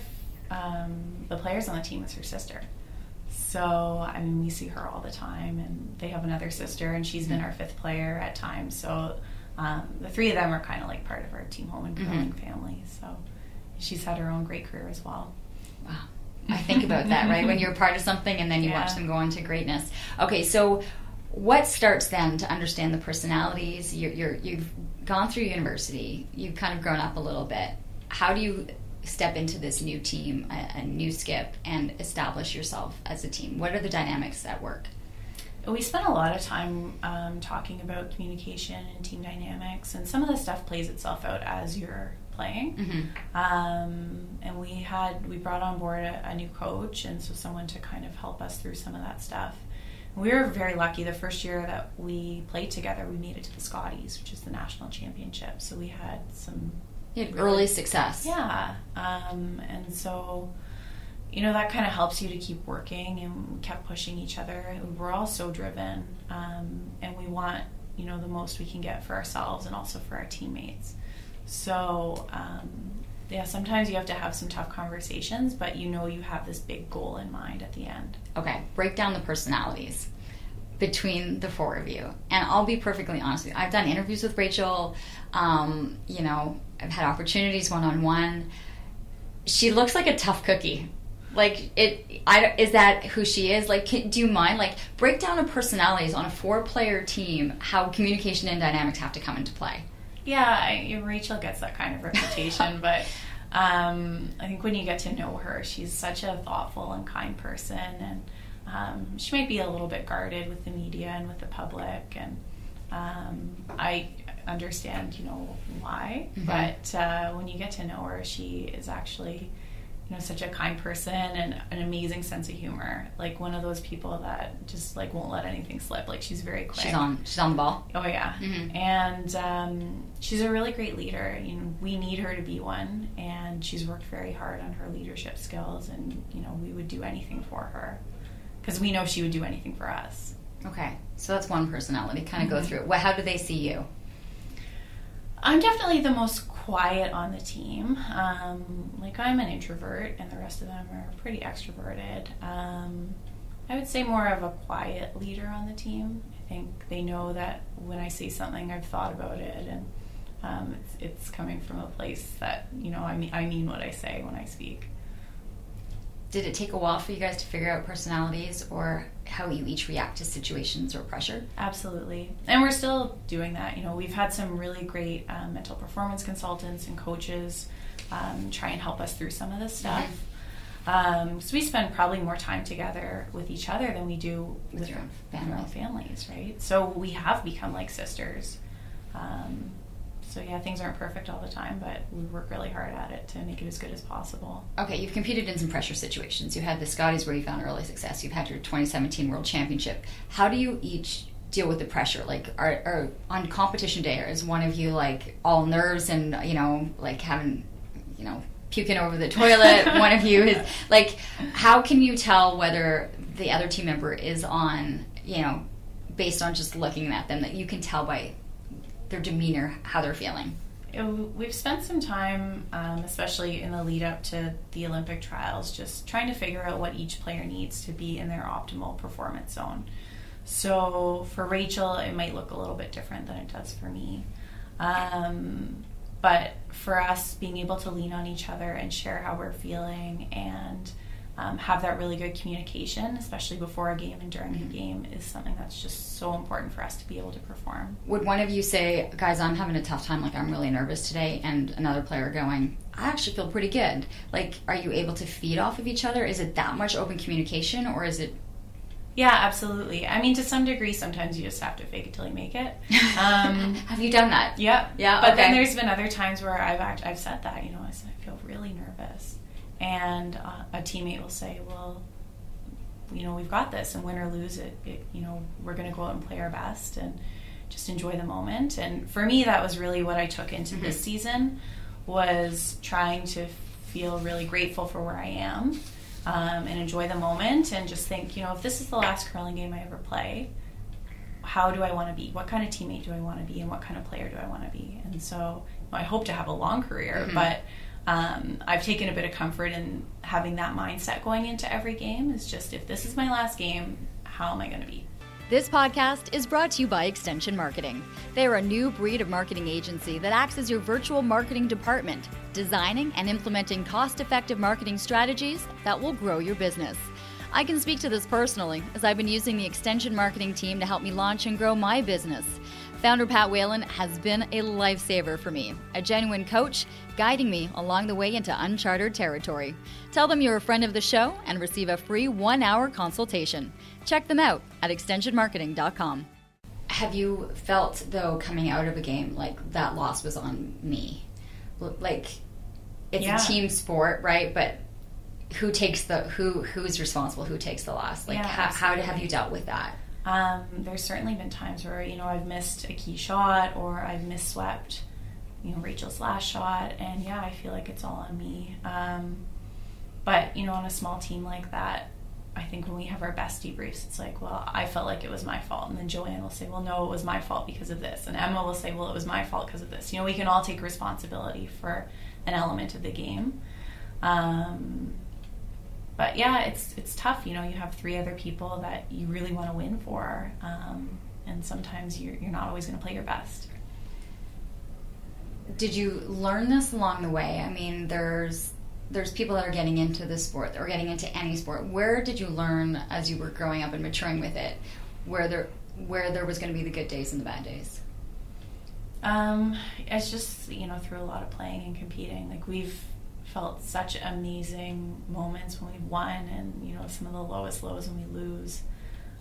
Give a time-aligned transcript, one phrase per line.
[0.50, 2.60] um, the players on the team is her sister.
[3.30, 7.06] So, I mean, we see her all the time, and they have another sister, and
[7.06, 8.76] she's been our fifth player at times.
[8.76, 9.18] So,
[9.58, 12.32] um, the three of them are kind of like part of our Team Homan Curling
[12.32, 12.82] family.
[13.00, 13.16] So,
[13.80, 15.34] she's had her own great career as well.
[15.86, 15.96] Wow.
[16.48, 17.46] I think about that, right?
[17.46, 19.90] When you're part of something and then you watch them go on to greatness.
[20.18, 20.82] Okay, so
[21.30, 23.94] what starts then to understand the personalities?
[23.94, 24.68] You're, you're, you've
[25.04, 27.70] gone through university, you've kind of grown up a little bit.
[28.08, 28.66] How do you
[29.04, 33.58] step into this new team, a, a new skip, and establish yourself as a team?
[33.58, 34.86] What are the dynamics at work?
[35.66, 40.22] We spent a lot of time um, talking about communication and team dynamics, and some
[40.22, 42.76] of the stuff plays itself out as you're playing.
[42.76, 43.36] Mm-hmm.
[43.36, 47.66] Um, and we had we brought on board a, a new coach, and so someone
[47.68, 49.54] to kind of help us through some of that stuff.
[50.16, 51.04] We were very lucky.
[51.04, 54.40] The first year that we played together, we made it to the Scotties, which is
[54.40, 55.60] the national championship.
[55.62, 56.72] So we had some
[57.16, 57.32] Really?
[57.38, 58.24] early success.
[58.26, 60.52] yeah, um, and so
[61.32, 64.38] you know that kind of helps you to keep working, and we kept pushing each
[64.38, 64.80] other.
[64.96, 67.64] We're all so driven, um, and we want
[67.96, 70.94] you know the most we can get for ourselves and also for our teammates.
[71.46, 72.90] So um,
[73.28, 76.58] yeah, sometimes you have to have some tough conversations, but you know you have this
[76.58, 78.16] big goal in mind at the end.
[78.36, 80.08] Okay, break down the personalities
[80.80, 82.12] between the four of you.
[82.30, 83.60] And I'll be perfectly honest with you.
[83.60, 84.96] I've done interviews with Rachel.
[85.32, 88.50] Um, you know, I've had opportunities one on one.
[89.46, 90.88] she looks like a tough cookie.
[91.34, 93.68] Like it, I is that who she is?
[93.68, 97.54] Like, can, do you mind like break down of personalities on a four-player team?
[97.60, 99.84] How communication and dynamics have to come into play.
[100.24, 103.06] Yeah, I, Rachel gets that kind of reputation, but
[103.52, 107.36] um, I think when you get to know her, she's such a thoughtful and kind
[107.36, 108.22] person, and
[108.66, 112.16] um, she might be a little bit guarded with the media and with the public,
[112.16, 112.36] and
[112.92, 114.10] um, I
[114.46, 116.28] understand, you know, why.
[116.36, 116.46] Mm-hmm.
[116.46, 119.50] But uh, when you get to know her, she is actually
[120.10, 123.08] you know such a kind person and an amazing sense of humor.
[123.16, 126.08] Like one of those people that just like won't let anything slip.
[126.08, 126.80] Like she's very quick.
[126.80, 127.88] She's on she's on the ball.
[127.94, 128.34] Oh yeah.
[128.40, 128.76] Mm-hmm.
[128.76, 131.40] and um, she's a really great leader.
[131.40, 134.88] You know we need her to be one and she's worked very hard on her
[134.88, 138.00] leadership skills and you know we would do anything for her.
[138.60, 140.34] Because we know she would do anything for us.
[140.66, 140.98] Okay.
[141.16, 142.22] So that's one personality.
[142.22, 142.58] Kind of mm-hmm.
[142.58, 142.98] go through it.
[142.98, 143.86] How do they see you
[145.42, 147.96] I'm definitely the most quiet on the team.
[148.14, 152.26] Um, like I'm an introvert, and the rest of them are pretty extroverted.
[152.42, 153.14] Um,
[153.68, 156.22] I would say more of a quiet leader on the team.
[156.44, 159.86] I think they know that when I say something, I've thought about it, and
[160.42, 163.80] um, it's, it's coming from a place that you know I mean I mean what
[163.80, 164.89] I say when I speak
[166.30, 169.64] did it take a while for you guys to figure out personalities or how you
[169.66, 171.44] each react to situations or pressure?
[171.58, 172.30] Absolutely.
[172.46, 173.76] And we're still doing that.
[173.76, 177.68] You know, we've had some really great um, mental performance consultants and coaches
[178.12, 180.08] um, try and help us through some of this stuff.
[180.86, 184.88] Um, so we spend probably more time together with each other than we do with,
[184.88, 184.96] with
[185.40, 186.60] our, own families, right?
[186.60, 188.58] So we have become like sisters.
[189.14, 189.70] Um,
[190.30, 193.26] so yeah, things aren't perfect all the time, but we work really hard at it
[193.28, 194.64] to make it as good as possible.
[194.78, 196.54] Okay, you've competed in some pressure situations.
[196.54, 198.22] You had the Scotties where you found early success.
[198.22, 200.04] You've had your 2017 World Championship.
[200.28, 202.22] How do you each deal with the pressure?
[202.24, 206.54] Like, are, are on competition day, is one of you like all nerves and you
[206.54, 207.64] know, like having,
[208.16, 208.40] you know,
[208.70, 209.86] puking over the toilet?
[209.98, 211.16] one of you is like,
[211.54, 215.64] how can you tell whether the other team member is on, you know,
[216.14, 218.32] based on just looking at them that you can tell by
[219.10, 220.56] their demeanor, how they're feeling?
[220.92, 226.08] We've spent some time, um, especially in the lead up to the Olympic trials, just
[226.08, 229.84] trying to figure out what each player needs to be in their optimal performance zone.
[230.44, 234.24] So for Rachel, it might look a little bit different than it does for me.
[234.80, 235.84] Um,
[236.22, 240.28] but for us, being able to lean on each other and share how we're feeling
[240.32, 240.90] and
[241.40, 245.24] um, have that really good communication, especially before a game and during a game, is
[245.24, 247.96] something that's just so important for us to be able to perform.
[248.06, 251.08] Would one of you say, guys, I'm having a tough time, like I'm really nervous
[251.08, 254.04] today, and another player going, I actually feel pretty good?
[254.34, 256.26] Like, are you able to feed off of each other?
[256.26, 258.34] Is it that much open communication, or is it
[259.16, 260.06] yeah, absolutely.
[260.06, 262.54] I mean, to some degree, sometimes you just have to fake it till you make
[262.54, 262.74] it.
[263.18, 264.58] Um, have you done that?
[264.58, 264.92] Yep.
[264.96, 265.20] Yeah.
[265.20, 265.42] But okay.
[265.42, 267.64] then there's been other times where I've act- I've said that.
[267.64, 269.36] You know, I said I feel really nervous,
[269.80, 272.02] and uh, a teammate will say, "Well,
[273.12, 275.90] you know, we've got this, and win or lose it, it you know, we're going
[275.90, 277.18] to go out and play our best and
[277.68, 280.84] just enjoy the moment." And for me, that was really what I took into mm-hmm.
[280.84, 281.60] this season
[282.06, 283.46] was trying to
[283.86, 285.80] feel really grateful for where I am
[286.26, 289.28] um, and enjoy the moment, and just think, you know, if this is the last
[289.28, 290.50] curling game I ever play,
[291.42, 292.30] how do I want to be?
[292.32, 294.36] What kind of teammate do I want to be, and what kind of player do
[294.36, 295.00] I want to be?
[295.04, 297.34] And so, I hope to have a long career, mm-hmm.
[297.34, 297.62] but
[298.10, 302.32] um, I've taken a bit of comfort in having that mindset going into every game.
[302.32, 305.06] Is just if this is my last game, how am I going to be?
[305.48, 308.02] This podcast is brought to you by Extension Marketing.
[308.34, 312.28] They are a new breed of marketing agency that acts as your virtual marketing department,
[312.52, 316.96] designing and implementing cost effective marketing strategies that will grow your business.
[317.52, 320.86] I can speak to this personally, as I've been using the Extension Marketing team to
[320.86, 322.44] help me launch and grow my business.
[323.02, 326.84] Founder Pat Whalen has been a lifesaver for me, a genuine coach
[327.16, 329.74] guiding me along the way into uncharted territory.
[330.12, 333.72] Tell them you're a friend of the show and receive a free one hour consultation.
[334.04, 336.26] Check them out at extensionmarketing.com.
[336.88, 341.24] Have you felt, though, coming out of a game like that loss was on me?
[341.78, 342.26] Like,
[343.12, 343.42] it's yeah.
[343.42, 344.52] a team sport, right?
[344.52, 344.76] But
[345.54, 349.18] who takes the who who's responsible who takes the loss like yeah, how, how have
[349.18, 352.92] you dealt with that um, there's certainly been times where you know I've missed a
[352.92, 355.00] key shot or I've misswept,
[355.64, 358.76] you know Rachel's last shot, and yeah, I feel like it's all on me.
[358.84, 359.36] Um,
[360.24, 362.10] but you know, on a small team like that,
[362.54, 365.30] I think when we have our best debriefs, it's like, well, I felt like it
[365.30, 367.90] was my fault, and then Joanne will say, well, no, it was my fault because
[367.90, 370.12] of this, and Emma will say, well, it was my fault because of this.
[370.12, 372.06] You know, we can all take responsibility for
[372.46, 373.60] an element of the game.
[374.22, 375.14] Um,
[376.20, 377.46] but yeah, it's it's tough.
[377.46, 381.08] You know, you have three other people that you really want to win for, um,
[381.46, 383.68] and sometimes you're you're not always going to play your best.
[385.78, 387.58] Did you learn this along the way?
[387.66, 388.74] I mean, there's
[389.10, 391.86] there's people that are getting into this sport or getting into any sport.
[391.86, 394.76] Where did you learn as you were growing up and maturing with it,
[395.24, 395.70] where there
[396.06, 397.98] where there was going to be the good days and the bad days?
[399.22, 399.74] Um,
[400.06, 402.50] it's just you know through a lot of playing and competing.
[402.50, 403.00] Like we've
[403.52, 408.08] felt such amazing moments when we've won, and you know some of the lowest lows
[408.08, 408.82] when we lose.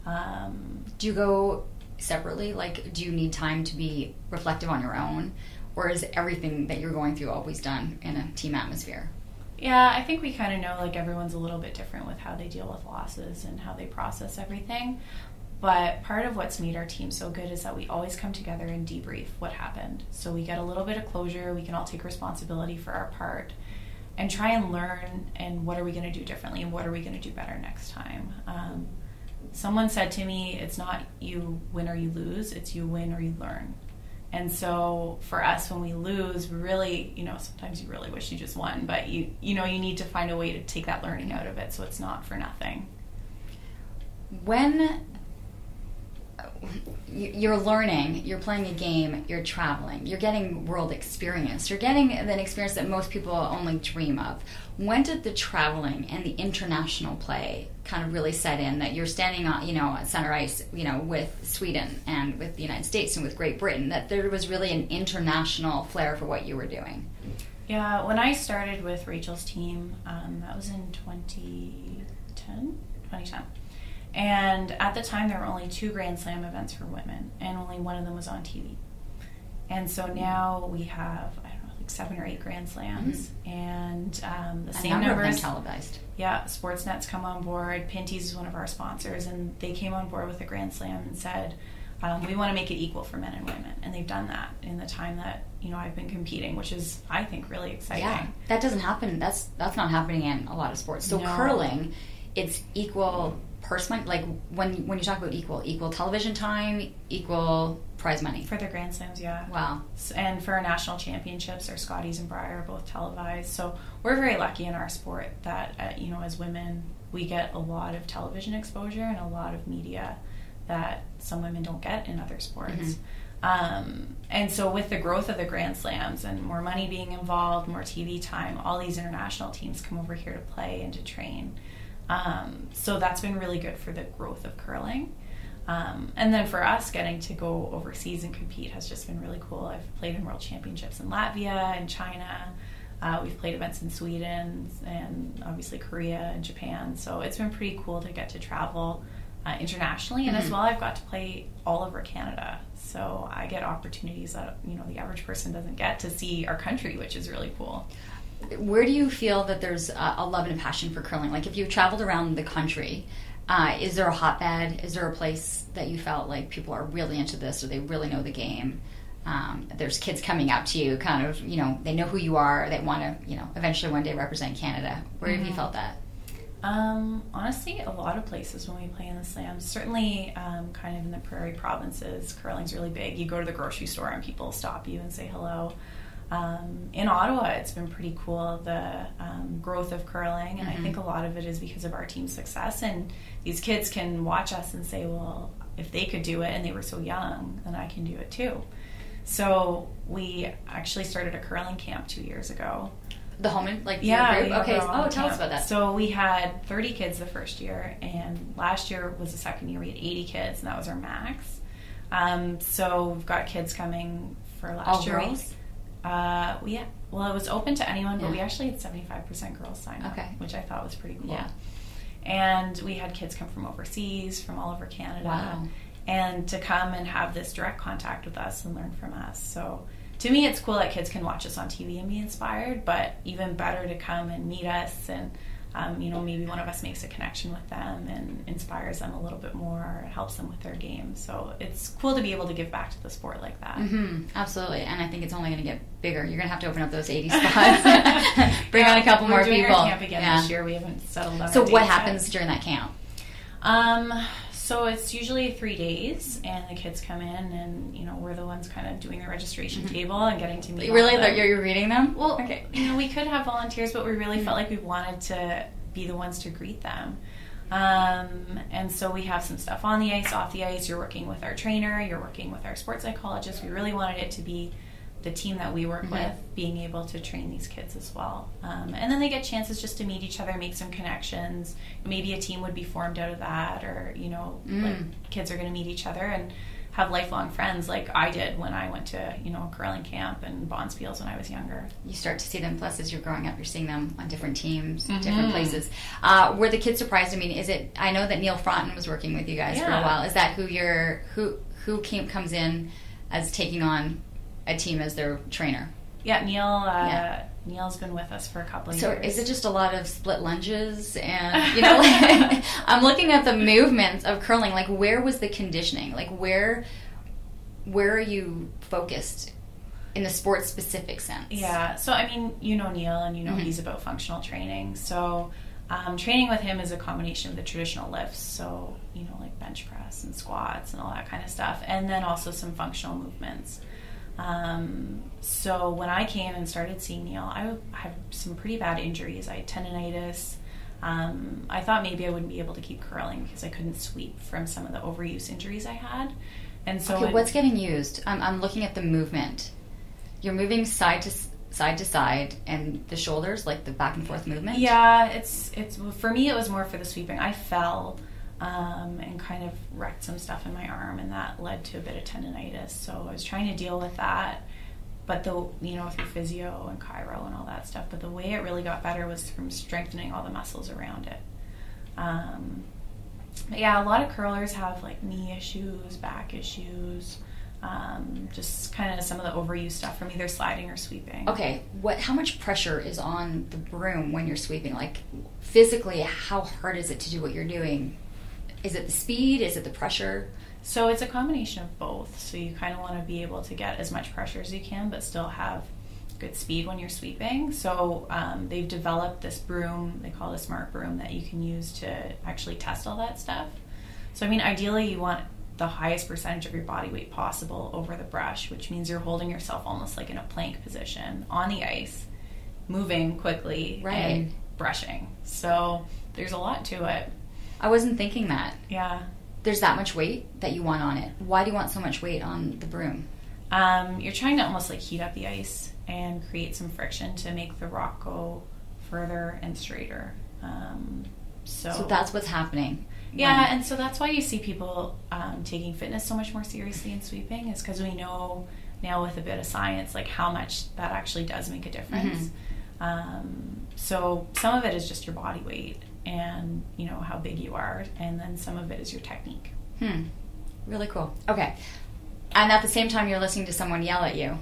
[0.05, 1.65] Um, do you go
[1.97, 2.53] separately?
[2.53, 5.33] Like, do you need time to be reflective on your own,
[5.75, 9.09] or is everything that you're going through always done in a team atmosphere?
[9.57, 12.35] Yeah, I think we kind of know like everyone's a little bit different with how
[12.35, 15.01] they deal with losses and how they process everything.
[15.61, 18.65] But part of what's made our team so good is that we always come together
[18.65, 20.03] and debrief what happened.
[20.11, 23.07] So we get a little bit of closure, we can all take responsibility for our
[23.17, 23.51] part
[24.19, 26.91] and try and learn and what are we going to do differently and what are
[26.91, 28.33] we going to do better next time.
[28.45, 28.87] Um,
[29.53, 33.21] someone said to me, it's not you win or you lose, it's you win or
[33.21, 33.73] you learn.
[34.33, 38.37] And so for us, when we lose, really, you know, sometimes you really wish you
[38.37, 41.01] just won, but you, you know, you need to find a way to take that
[41.01, 42.89] learning out of it so it's not for nothing.
[44.43, 45.07] When
[47.11, 52.29] you're learning, you're playing a game, you're traveling, you're getting world experience, you're getting an
[52.39, 54.43] experience that most people only dream of.
[54.77, 59.05] When did the traveling and the international play kind of really set in that you're
[59.05, 62.85] standing on, you know, on center ice, you know, with Sweden and with the United
[62.85, 66.55] States and with Great Britain, that there was really an international flair for what you
[66.55, 67.09] were doing?
[67.67, 72.05] Yeah, when I started with Rachel's team, um, that was in 2010,
[73.03, 73.43] 2010
[74.13, 77.77] and at the time, there were only two Grand Slam events for women, and only
[77.77, 78.75] one of them was on TV.
[79.69, 83.49] And so now we have, I don't know, like seven or eight Grand Slams, mm-hmm.
[83.49, 85.35] and um, the same number numbers.
[85.35, 85.99] Of them televised.
[86.17, 87.87] Yeah, Sportsnet's come on board.
[87.87, 91.03] Pinty's is one of our sponsors, and they came on board with a Grand Slam
[91.03, 91.53] and said,
[92.01, 94.55] um, "We want to make it equal for men and women," and they've done that
[94.63, 98.05] in the time that you know I've been competing, which is I think really exciting.
[98.05, 99.19] Yeah, that doesn't happen.
[99.19, 101.05] That's that's not happening in a lot of sports.
[101.05, 101.35] So No.
[101.35, 101.93] curling,
[102.35, 104.03] it's equal purse money.
[104.05, 108.45] Like when when you talk about equal, equal television time, equal prize money.
[108.45, 109.47] For the Grand Slams, yeah.
[109.49, 109.81] Wow.
[110.15, 113.49] And for our national championships, our Scotties and Brier are both televised.
[113.49, 117.53] So we're very lucky in our sport that, uh, you know, as women, we get
[117.53, 120.17] a lot of television exposure and a lot of media
[120.67, 122.97] that some women don't get in other sports.
[123.41, 127.67] Um, and so, with the growth of the Grand Slams and more money being involved,
[127.67, 131.57] more TV time, all these international teams come over here to play and to train.
[132.09, 135.15] Um, so, that's been really good for the growth of curling.
[135.69, 139.39] Um, and then for us, getting to go overseas and compete has just been really
[139.49, 139.67] cool.
[139.67, 142.53] I've played in world championships in Latvia and China.
[143.03, 146.97] Uh, we've played events in Sweden and obviously Korea and Japan.
[146.97, 149.03] So it's been pretty cool to get to travel
[149.45, 150.27] uh, internationally.
[150.27, 152.59] And as well, I've got to play all over Canada.
[152.75, 156.57] So I get opportunities that you know the average person doesn't get to see our
[156.57, 157.87] country, which is really cool.
[158.57, 161.31] Where do you feel that there's a, a love and a passion for curling?
[161.31, 163.05] Like if you traveled around the country,
[163.47, 164.83] uh, is there a hotbed?
[164.83, 167.79] Is there a place that you felt like people are really into this or they
[167.79, 168.81] really know the game?
[169.25, 172.37] Um, there's kids coming up to you, kind of, you know, they know who you
[172.37, 172.69] are.
[172.69, 175.03] They want to, you know, eventually one day represent Canada.
[175.19, 175.97] Where have you felt that?
[176.61, 179.65] Um, honestly, a lot of places when we play in the slams.
[179.65, 183.17] Certainly, um, kind of in the prairie provinces, curling's really big.
[183.17, 185.73] You go to the grocery store and people stop you and say hello.
[186.31, 190.97] Um, in Ottawa, it's been pretty cool the um, growth of curling, and I think
[190.97, 192.83] a lot of it is because of our team's success.
[192.83, 193.11] And
[193.43, 196.71] these kids can watch us and say, "Well, if they could do it and they
[196.71, 198.61] were so young, then I can do it too."
[199.25, 202.91] So we actually started a curling camp two years ago.
[203.39, 204.41] The home, like Yeah.
[204.41, 204.57] group?
[204.59, 204.79] Okay.
[204.81, 205.67] Oh, tell us about that.
[205.67, 209.79] So we had 30 kids the first year, and last year was the second year
[209.79, 211.61] we had 80 kids, and that was our max.
[212.11, 215.19] Um, so we've got kids coming for last All year.
[215.21, 215.53] girls?
[216.09, 216.79] Uh, we
[217.11, 218.31] well, it was open to anyone, but Yeah.
[218.31, 220.29] we actually had 75% girls sign up, Okay.
[220.39, 221.29] which I thought was pretty cool.
[221.31, 221.47] Yeah.
[222.23, 225.63] And we had kids come from overseas, from all over Canada, Wow.
[226.07, 229.41] and to come and have this direct contact with us and learn from us.
[229.41, 229.85] So
[230.19, 233.13] to me, it's cool that kids can watch us on TV and be inspired, but
[233.25, 235.31] even better to come and meet us and.
[235.75, 239.13] Um, you know, maybe one of us makes a connection with them and inspires them
[239.13, 241.15] a little bit more, or helps them with their game.
[241.15, 243.77] So it's cool to be able to give back to the sport like that.
[243.77, 246.19] hmm absolutely, and I think it's only going to get bigger.
[246.21, 247.83] You're going to have to open up those 80 spots,
[248.71, 249.75] bring on a couple more doing people.
[249.75, 250.41] Our camp again Yeah.
[250.41, 250.63] this year.
[250.63, 251.49] We haven't settled on.
[251.49, 251.87] So what dates yet.
[251.87, 252.91] happens during that camp?
[253.61, 254.11] Um,
[254.69, 258.45] so it's usually three days, and the kids come in, and you know we're the
[258.45, 260.89] ones kind of doing the registration table and getting to meet.
[260.89, 261.35] all Really, them.
[261.35, 262.13] you're, you're reading them?
[262.13, 262.67] Well, okay.
[262.71, 266.05] you know, we could have volunteers, but we really felt like we wanted to be
[266.05, 267.17] the ones to greet them.
[267.71, 270.87] Um, and so we have some stuff on the ice, off the ice.
[270.87, 273.63] You're working with our trainer, you're working with our sports psychologist.
[273.63, 274.71] We really wanted it to be
[275.23, 276.11] the team that we work Mhm.
[276.11, 278.49] with being able to train these kids as well.
[278.63, 281.75] Um, and then they get chances just to meet each other, make some connections.
[282.05, 284.83] Maybe a team would be formed out of that, or, you know, Mm.
[284.83, 286.53] like kids are going to meet each other and
[286.91, 290.67] have lifelong friends like I did when I went to, you know, curling camp and
[290.67, 291.87] Bonspiels when I was younger.
[292.05, 292.77] you start to see them.
[292.77, 295.21] Plus, as you're growing up, you're seeing them on different teams, Mhm.
[295.21, 295.89] different places.
[296.23, 297.33] Uh, were the kids surprised?
[297.33, 297.95] I mean, is it?
[297.97, 300.23] I know that Neil Fronten was working with you guys for a while.
[300.23, 301.21] Is that who you're?
[301.35, 302.91] Who who came comes in
[303.31, 304.21] as taking on
[304.69, 305.89] a team as their trainer?
[306.23, 306.65] Yeah, Neil.
[306.65, 307.43] Uh, Yeah.
[307.65, 309.37] Neil's been with us for a couple of So years.
[309.37, 311.97] is it just a lot of split lunges and you know?
[311.97, 314.71] Like, I'm looking at the movements of curling.
[314.71, 316.13] Like, where was the conditioning?
[316.13, 316.85] Like, where
[317.85, 319.51] where are you focused
[320.15, 321.45] in the sport specific sense?
[321.49, 321.95] Yeah.
[321.95, 323.61] So I mean, you know Neil, and you know Mhm.
[323.61, 324.95] he's about functional training.
[324.95, 325.51] So
[325.89, 329.57] um, training with him is a combination of the traditional lifts, so you know like
[329.59, 333.15] bench press and squats and all that kind of stuff, and then also some functional
[333.15, 333.81] movements.
[334.39, 339.47] Um, so when I came and started seeing Neil, I had some pretty bad injuries.
[339.49, 340.55] I had tendonitis.
[341.01, 344.39] Um, I thought maybe I wouldn't be able to keep curling because I couldn't sweep
[344.41, 346.33] from some of the overuse injuries I had.
[346.85, 348.21] And so Okay, it- what's getting used?
[348.25, 349.71] I'm, I'm looking at the movement.
[350.41, 351.31] You're moving side to
[351.71, 354.79] side to side, and the shoulders, like the back and forth movement.
[354.79, 356.49] Yeah, it's it's for me.
[356.49, 357.37] It was more for the sweeping.
[357.39, 358.17] I fell
[358.61, 362.01] um, and kind of wrecked some stuff in my arm, and that led to a
[362.01, 362.91] bit of tendonitis.
[362.91, 364.63] So I was trying to deal with that,
[365.25, 368.05] but the you know through physio and chiro and all that stuff.
[368.09, 371.39] But the way it really got better was from strengthening all the muscles around it.
[372.17, 372.83] Um,
[373.69, 377.37] but yeah, a lot of curlers have like knee issues, back issues.
[377.81, 381.47] Um, just kind of some of the overuse stuff from either sliding or sweeping.
[381.47, 382.19] Okay, what?
[382.19, 384.93] How much pressure is on the broom when you're sweeping?
[384.93, 385.19] Like
[385.61, 388.17] physically, how hard is it to do what you're doing?
[388.83, 389.61] Is it the speed?
[389.61, 390.49] Is it the pressure?
[390.81, 392.39] So it's a combination of both.
[392.39, 394.79] So you kind of want to be able to get as much pressure as you
[394.79, 395.83] can, but still have
[396.39, 397.71] good speed when you're sweeping.
[397.73, 401.61] So um, they've developed this broom, they call it a smart broom, that you can
[401.61, 402.07] use to
[402.45, 403.67] actually test all that stuff.
[404.33, 405.43] So, I mean, ideally, you want
[405.75, 409.49] the highest percentage of your body weight possible over the brush, which means you're holding
[409.49, 412.25] yourself almost like in a plank position on the ice,
[412.87, 414.13] moving quickly Right.
[414.13, 415.35] and brushing.
[415.43, 417.31] So there's a lot to it.
[417.79, 418.75] I wasn't thinking that.
[418.89, 419.23] Yeah.
[419.63, 421.31] There's that much weight that you want on it.
[421.39, 423.27] Why do you want so much weight on the broom?
[423.71, 427.51] Um, you're trying to almost like heat up the ice and create some friction to
[427.51, 428.63] make the rock go
[429.09, 430.33] further and straighter.
[430.63, 431.25] Um,
[431.65, 433.05] so, So that's what's happening.
[433.33, 437.11] yeah, and so that's why you see people um, taking fitness so much more seriously
[437.11, 438.67] in sweeping is because we know
[439.03, 442.49] now with a bit of science like how much that actually does make a difference.
[442.99, 445.97] Um, so some of it is just your body weight
[446.29, 449.71] and you know how big you are, and then some of it is your technique.
[449.97, 450.25] Hmm.
[450.85, 451.35] Really cool.
[451.47, 451.75] Okay.
[452.51, 454.57] And at the same time, you're listening to someone yell at you.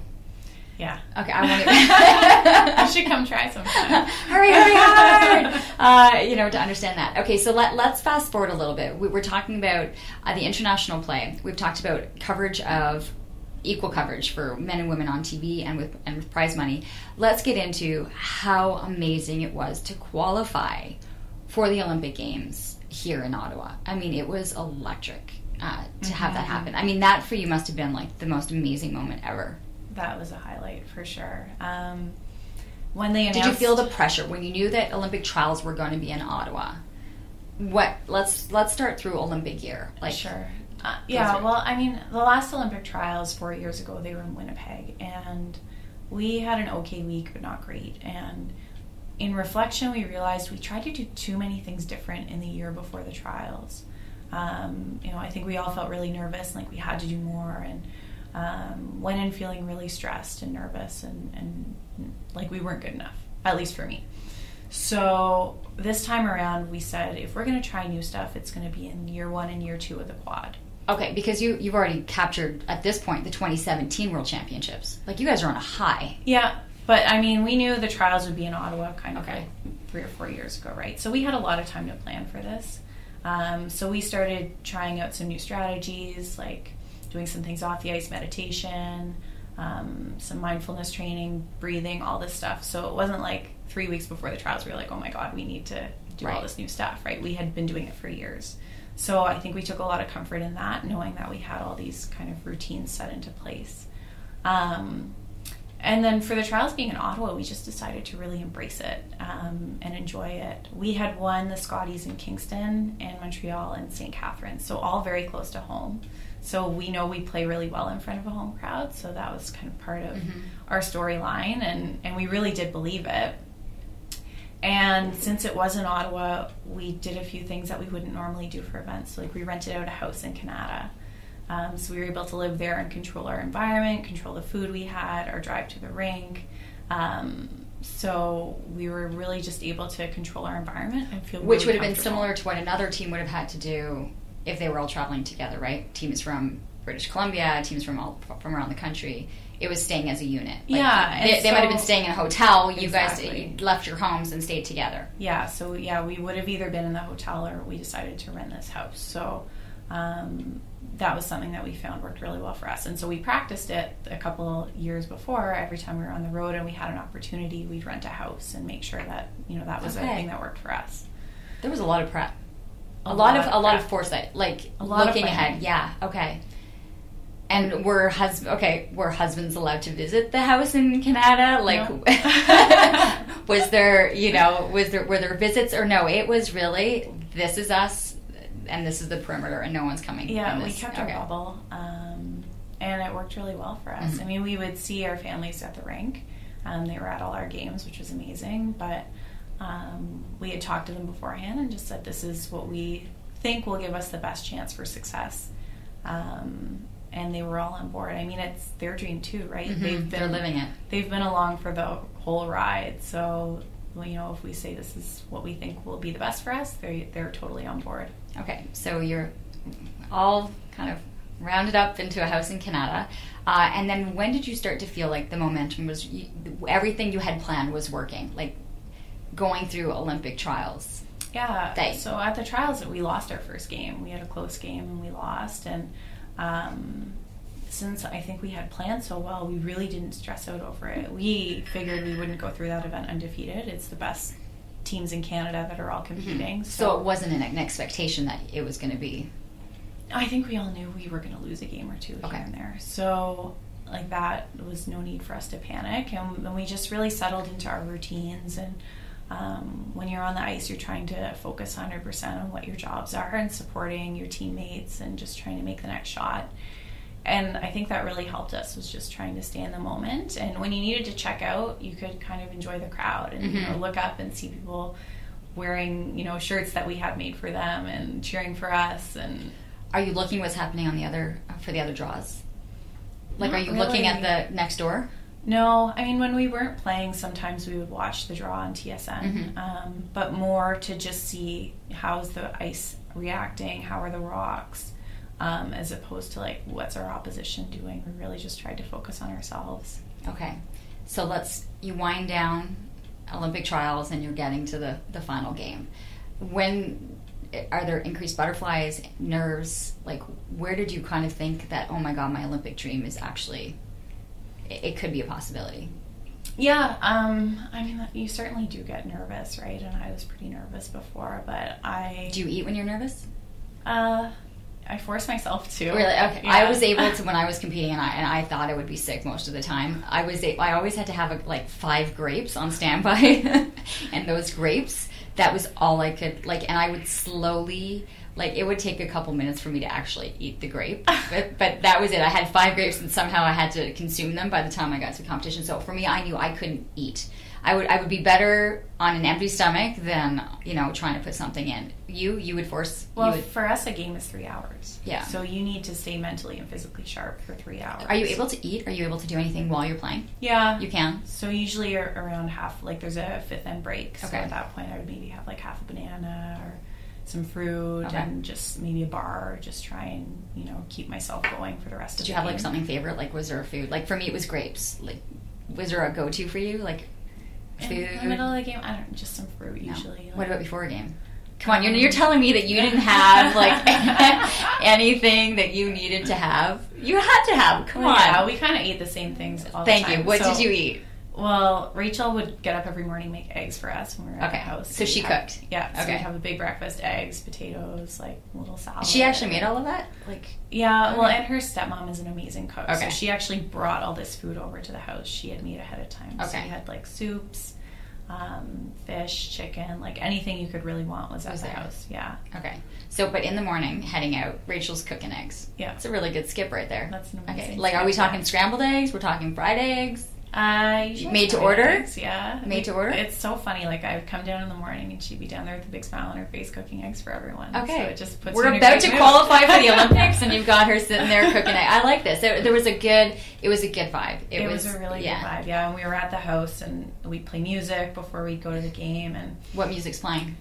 [0.78, 1.00] Yeah.
[1.16, 2.82] Okay, I want to.
[2.82, 4.06] you should come try sometime.
[4.28, 5.62] hurry, hurry, hard!
[5.78, 7.18] Uh, you know, to understand that.
[7.18, 8.96] Okay, so let, let's fast forward a little bit.
[8.96, 9.88] We, we're talking about
[10.24, 11.38] uh, the international play.
[11.42, 13.10] We've talked about coverage of
[13.64, 16.84] equal coverage for men and women on TV and with and with prize money.
[17.16, 20.92] Let's get into how amazing it was to qualify
[21.48, 23.72] for the Olympic Games here in Ottawa.
[23.86, 26.74] I mean, it was electric uh, to have that happen.
[26.74, 29.58] I mean, that for you must have been like the most amazing moment ever.
[29.94, 31.48] that was a highlight for sure.
[31.60, 32.12] Um,
[32.94, 35.74] when they announced, Did you feel the pressure when you knew that Olympic trials were
[35.74, 36.74] going to be in Ottawa?
[37.58, 37.96] What?
[38.06, 39.92] Let's let's start through Olympic year.
[40.00, 40.48] Like, sure?
[40.84, 41.34] Uh, yeah.
[41.34, 41.44] through.
[41.44, 45.58] Well, I mean, the last Olympic trials four years ago, they were in Winnipeg, and
[46.08, 47.96] we had an okay week, but not great.
[48.02, 48.52] And
[49.18, 52.70] in reflection, we realized we tried to do too many things different in the year
[52.70, 53.82] before the trials.
[54.30, 57.16] Um, you know, I think we all felt really nervous, like we had to do
[57.16, 57.86] more, and
[58.34, 63.16] um, went in feeling really stressed and nervous, and, and like we weren't good enough,
[63.44, 64.04] at least for me.
[64.70, 68.70] So this time around, we said if we're going to try new stuff, it's going
[68.70, 70.56] to be in year one and year two of the quad.
[70.88, 74.98] okay, because you you've already captured at this point the 2017 World Championships.
[75.06, 76.18] Like, you guys are on a high.
[76.24, 79.40] Yeah, but I mean, we knew the trials would be in Ottawa kind of Okay.
[79.40, 80.98] like three or four years ago, right?
[80.98, 82.80] So we had a lot of time to plan for this.
[83.24, 86.72] Um, so we started trying out some new strategies, like
[87.10, 89.14] doing some things off the ice meditation,
[89.58, 92.64] um, some mindfulness training, breathing, all this stuff.
[92.64, 95.34] So it wasn't like three weeks before the trials we were like, oh my God,
[95.34, 97.20] we need to do all this new stuff, right?
[97.20, 98.56] We had been doing it for years.
[98.96, 101.60] So I think we took a lot of comfort in that, knowing that we had
[101.60, 103.86] all these kind of routines set into place.
[104.44, 105.14] Um,
[105.80, 109.04] and then for the trials being in Ottawa, we just decided to really embrace it
[109.20, 110.68] um, and enjoy it.
[110.72, 114.12] We had won the Scotties in Kingston and Montreal and St.
[114.12, 116.00] Catharines, so all very close to home.
[116.40, 119.32] So we know we play really well in front of a home crowd, so that
[119.32, 120.40] was kind of part of mm-hmm.
[120.68, 123.34] our storyline, and, and we really did believe it.
[124.62, 128.48] And since it was in Ottawa, we did a few things that we wouldn't normally
[128.48, 129.16] do for events.
[129.16, 130.90] Like we rented out a house in Kanata
[131.48, 134.70] um, so we were able to live there and control our environment, control the food
[134.70, 136.46] we had, our drive to the rink.
[136.90, 141.78] Um, so we were really just able to control our environment and feel which really
[141.78, 144.10] would have been similar to what another team would have had to do
[144.44, 145.92] if they were all traveling together, right?
[145.94, 149.28] Teams from British Columbia, teams from all from around the country.
[149.60, 150.56] It was staying as a unit.
[150.68, 152.70] Like, yeah, they, they might have been staying in a hotel.
[152.70, 153.46] You exactly.
[153.56, 155.08] guys left your homes and stayed together.
[155.18, 158.30] Yeah, so yeah, we would have either been in the hotel or we decided to
[158.30, 159.00] rent this house.
[159.00, 159.46] So
[159.90, 160.60] um,
[160.98, 162.86] that was something that we found worked really well for us.
[162.86, 165.54] And so we practiced it a couple years before.
[165.54, 168.08] Every time we were on the road and we had an opportunity, we'd rent a
[168.08, 170.10] house and make sure that you know that was okay.
[170.10, 171.06] a thing that worked for us.
[171.62, 172.32] There was a lot of prep,
[173.06, 175.62] a, a lot, lot, of, of a lot of foresight, like looking ahead.
[175.62, 176.40] Yeah, okay.
[177.50, 178.90] And were hus- okay?
[178.92, 181.64] Were husbands allowed to visit the house in Kanata?
[181.64, 183.34] Like, no.
[183.46, 186.08] was there you know was there were there visits or no?
[186.08, 188.07] It was really this is us
[188.68, 190.28] and this is the perimeter, and no one's coming.
[190.28, 191.12] Yeah, we kept okay.
[191.12, 192.44] our bubble, um,
[192.80, 194.14] and it worked really well for us.
[194.14, 194.20] Mm-hmm.
[194.20, 196.24] I mean, we would see our families at the rink.
[196.64, 198.72] Um, they were at all our games, which was amazing.
[198.72, 199.06] But
[199.60, 203.08] um, we had talked to them beforehand and just said, "This is what we
[203.40, 205.48] think will give us the best chance for success."
[206.04, 208.12] Um, and they were all on board.
[208.12, 209.68] I mean, it's their dream too, right?
[209.68, 209.82] Mm-hmm.
[209.82, 210.68] They've been They're living it.
[210.90, 213.62] They've been along for the whole ride, so
[213.96, 216.52] you know, if we say this is what we think will be the best for
[216.52, 218.08] us, they they're totally on board.
[218.40, 219.30] Okay, so you're
[220.10, 220.98] all kind of
[221.40, 223.06] rounded up into a house in Kanata,
[223.46, 226.26] uh, and then when did you start to feel like the momentum was you,
[226.66, 228.56] everything you had planned was working, like
[229.34, 231.02] going through Olympic trials?
[231.32, 231.72] Yeah.
[231.74, 234.02] They, so at the trials, we lost our first game.
[234.02, 235.92] We had a close game and we lost, and
[236.38, 237.12] um,
[237.68, 241.12] since I think we had planned so well, we really didn't stress out over it.
[241.12, 243.68] We figured we wouldn't go through that event undefeated.
[243.68, 244.34] It's the best
[244.88, 246.14] teams in Canada that are all mm-hmm.
[246.14, 246.56] competing.
[246.60, 246.64] Mm-hmm.
[246.64, 249.30] So, so, it wasn't an expectation that it was going to be.
[250.12, 252.36] I think we all knew we were going to lose a game or two okay.
[252.36, 252.76] here and there.
[252.80, 253.56] So
[253.90, 257.48] like that was no need for us to panic, and, and we just really settled
[257.48, 258.74] into our routines and.
[259.30, 263.12] Um, when you're on the ice, you're trying to focus 100% on what your jobs
[263.12, 266.50] are and supporting your teammates and just trying to make the next shot
[267.24, 270.36] and I think that really helped us was just trying to stay in the moment.
[270.36, 273.44] And when you needed to check out, you could kind of enjoy the crowd and
[273.44, 273.56] mm-hmm.
[273.56, 273.80] you know, mm-hmm.
[273.80, 274.96] look up and see people
[275.56, 279.16] wearing you know shirts that we had made for them and cheering for us.
[279.16, 279.52] And
[279.92, 282.42] are you looking what's happening on the other for the other draws?
[283.38, 283.86] Like, Not are you really.
[283.86, 285.10] looking at the next door?
[285.44, 289.22] No, I mean when we weren't playing, sometimes we would watch the draw on TSN,
[289.22, 289.58] mm-hmm.
[289.58, 294.92] um, but more to just see how's the ice reacting, how are the rocks
[295.40, 298.02] um, as opposed to like what's our opposition doing.
[298.06, 300.00] We really just tried to focus on ourselves.
[300.28, 300.58] Okay,
[301.06, 302.76] so let's you wind down
[303.32, 305.88] Olympic trials and you're getting to the the final game.
[306.38, 307.20] When
[307.72, 309.94] are there increased butterflies, nerves?
[310.04, 310.22] Like,
[310.56, 313.76] where did you kind of think that oh my god, my Olympic dream is actually
[314.68, 315.88] it, it could be a possibility?
[316.56, 319.80] Yeah, um, I mean, you certainly do get nervous, right?
[319.80, 322.30] And I was pretty nervous before, but I.
[322.32, 323.26] Do you eat when you're nervous?
[323.86, 324.30] Uh,
[324.88, 325.90] I force myself to.
[325.90, 326.02] Really?
[326.02, 326.40] Okay.
[326.44, 326.50] Yeah.
[326.50, 328.86] I was able to when I was competing, and I and I thought I would
[328.86, 330.04] be sick most of the time.
[330.08, 333.70] I was I always had to have a, like five grapes on standby,
[334.12, 338.64] and those grapes that was all I could like, and I would slowly like it
[338.64, 342.00] would take a couple minutes for me to actually eat the grape, but, but that
[342.00, 342.20] was it.
[342.20, 345.00] I had five grapes, and somehow I had to consume them by the time I
[345.00, 345.64] got to competition.
[345.64, 347.28] So for me, I knew I couldn't eat.
[347.68, 351.20] I would I would be better on an empty stomach than you know trying to
[351.20, 351.92] put something in.
[352.06, 353.06] You you would force.
[353.14, 354.98] Well, would, for us, a game is three hours.
[355.04, 355.22] Yeah.
[355.24, 358.04] So you need to stay mentally and physically sharp for three hours.
[358.08, 358.88] Are you able to eat?
[358.88, 360.28] Are you able to do anything while you're playing?
[360.40, 361.20] Yeah, you can.
[361.26, 364.16] So usually around half, like there's a fifth end break.
[364.16, 364.38] So okay.
[364.38, 366.72] at that point, I would maybe have like half a banana or
[367.26, 368.16] some fruit okay.
[368.16, 369.58] and just maybe a bar.
[369.60, 372.16] Just try and you know keep myself going for the rest.
[372.16, 372.52] Did of you have game.
[372.52, 373.18] like something favorite?
[373.18, 373.90] Like was there a food?
[373.90, 374.98] Like for me, it was grapes.
[375.02, 375.20] Like
[375.76, 376.78] was there a go to for you?
[376.78, 377.02] Like
[377.78, 377.98] food?
[377.98, 379.92] In the middle of the game, I don't just some fruit no.
[379.92, 380.26] usually.
[380.26, 381.14] Like, what about before a game?
[381.58, 383.82] Come on, you're, you're telling me that you didn't have like
[384.80, 386.86] anything that you needed to have.
[386.96, 387.86] You had to have.
[387.88, 388.18] Come well, on.
[388.18, 389.64] Yeah, we kind of ate the same things.
[389.84, 390.22] Thank you.
[390.22, 391.02] What so, did you eat?
[391.38, 394.48] Well, Rachel would get up every morning, make eggs for us when we were at
[394.48, 394.58] Okay.
[394.58, 394.94] the house.
[394.94, 395.60] So she have- cooked.
[395.70, 395.92] Yeah.
[395.94, 396.12] So Okay.
[396.12, 399.06] we'd have a big breakfast: eggs, potatoes, like little salad.
[399.06, 400.06] She actually made all of that.
[400.26, 401.14] Like, Yeah.
[401.14, 402.88] Well, and her stepmom is an amazing cook.
[402.88, 403.04] Okay.
[403.04, 405.26] So she actually brought all this food over to the house.
[405.28, 406.38] She had made ahead of time.
[406.40, 406.64] So Okay.
[406.64, 407.74] we had like soups,
[408.28, 411.76] um, fish, chicken, like anything you could really want was at Was the there.
[411.76, 412.06] house.
[412.10, 412.34] Yeah.
[412.56, 412.74] okay.
[413.10, 415.68] So, but in the morning, heading out, Rachel's cooking eggs.
[415.78, 415.92] Yeah.
[415.92, 417.08] It's a really good skip right there.
[417.10, 417.52] That's an Okay.
[417.54, 419.12] amazing Like, are we talking scrambled eggs?
[419.14, 420.26] We're talking fried eggs.
[420.52, 421.82] Uh, Made to order?
[421.82, 422.62] eggs, yeah.
[422.66, 423.10] Made to order?
[423.10, 423.84] It's so funny.
[423.84, 426.04] Like I'd come down in the morning and she'd be down there with a big
[426.04, 427.76] smile on her face cooking eggs for everyone.
[427.76, 427.96] Okay.
[427.96, 429.16] so it just puts We're you in a about to mood.
[429.18, 431.90] qualify for the Olympics, and you've got her sitting there cooking it.
[431.90, 432.40] I like this.
[432.40, 433.36] There, there was a good.
[433.60, 434.40] It was a good vibe.
[434.50, 435.40] It, was, a really yeah.
[435.40, 435.86] good vibe, yeah.
[435.86, 438.88] And we were at the house, and we'd play music before we'd go to the
[438.88, 440.56] game, and What music's playing?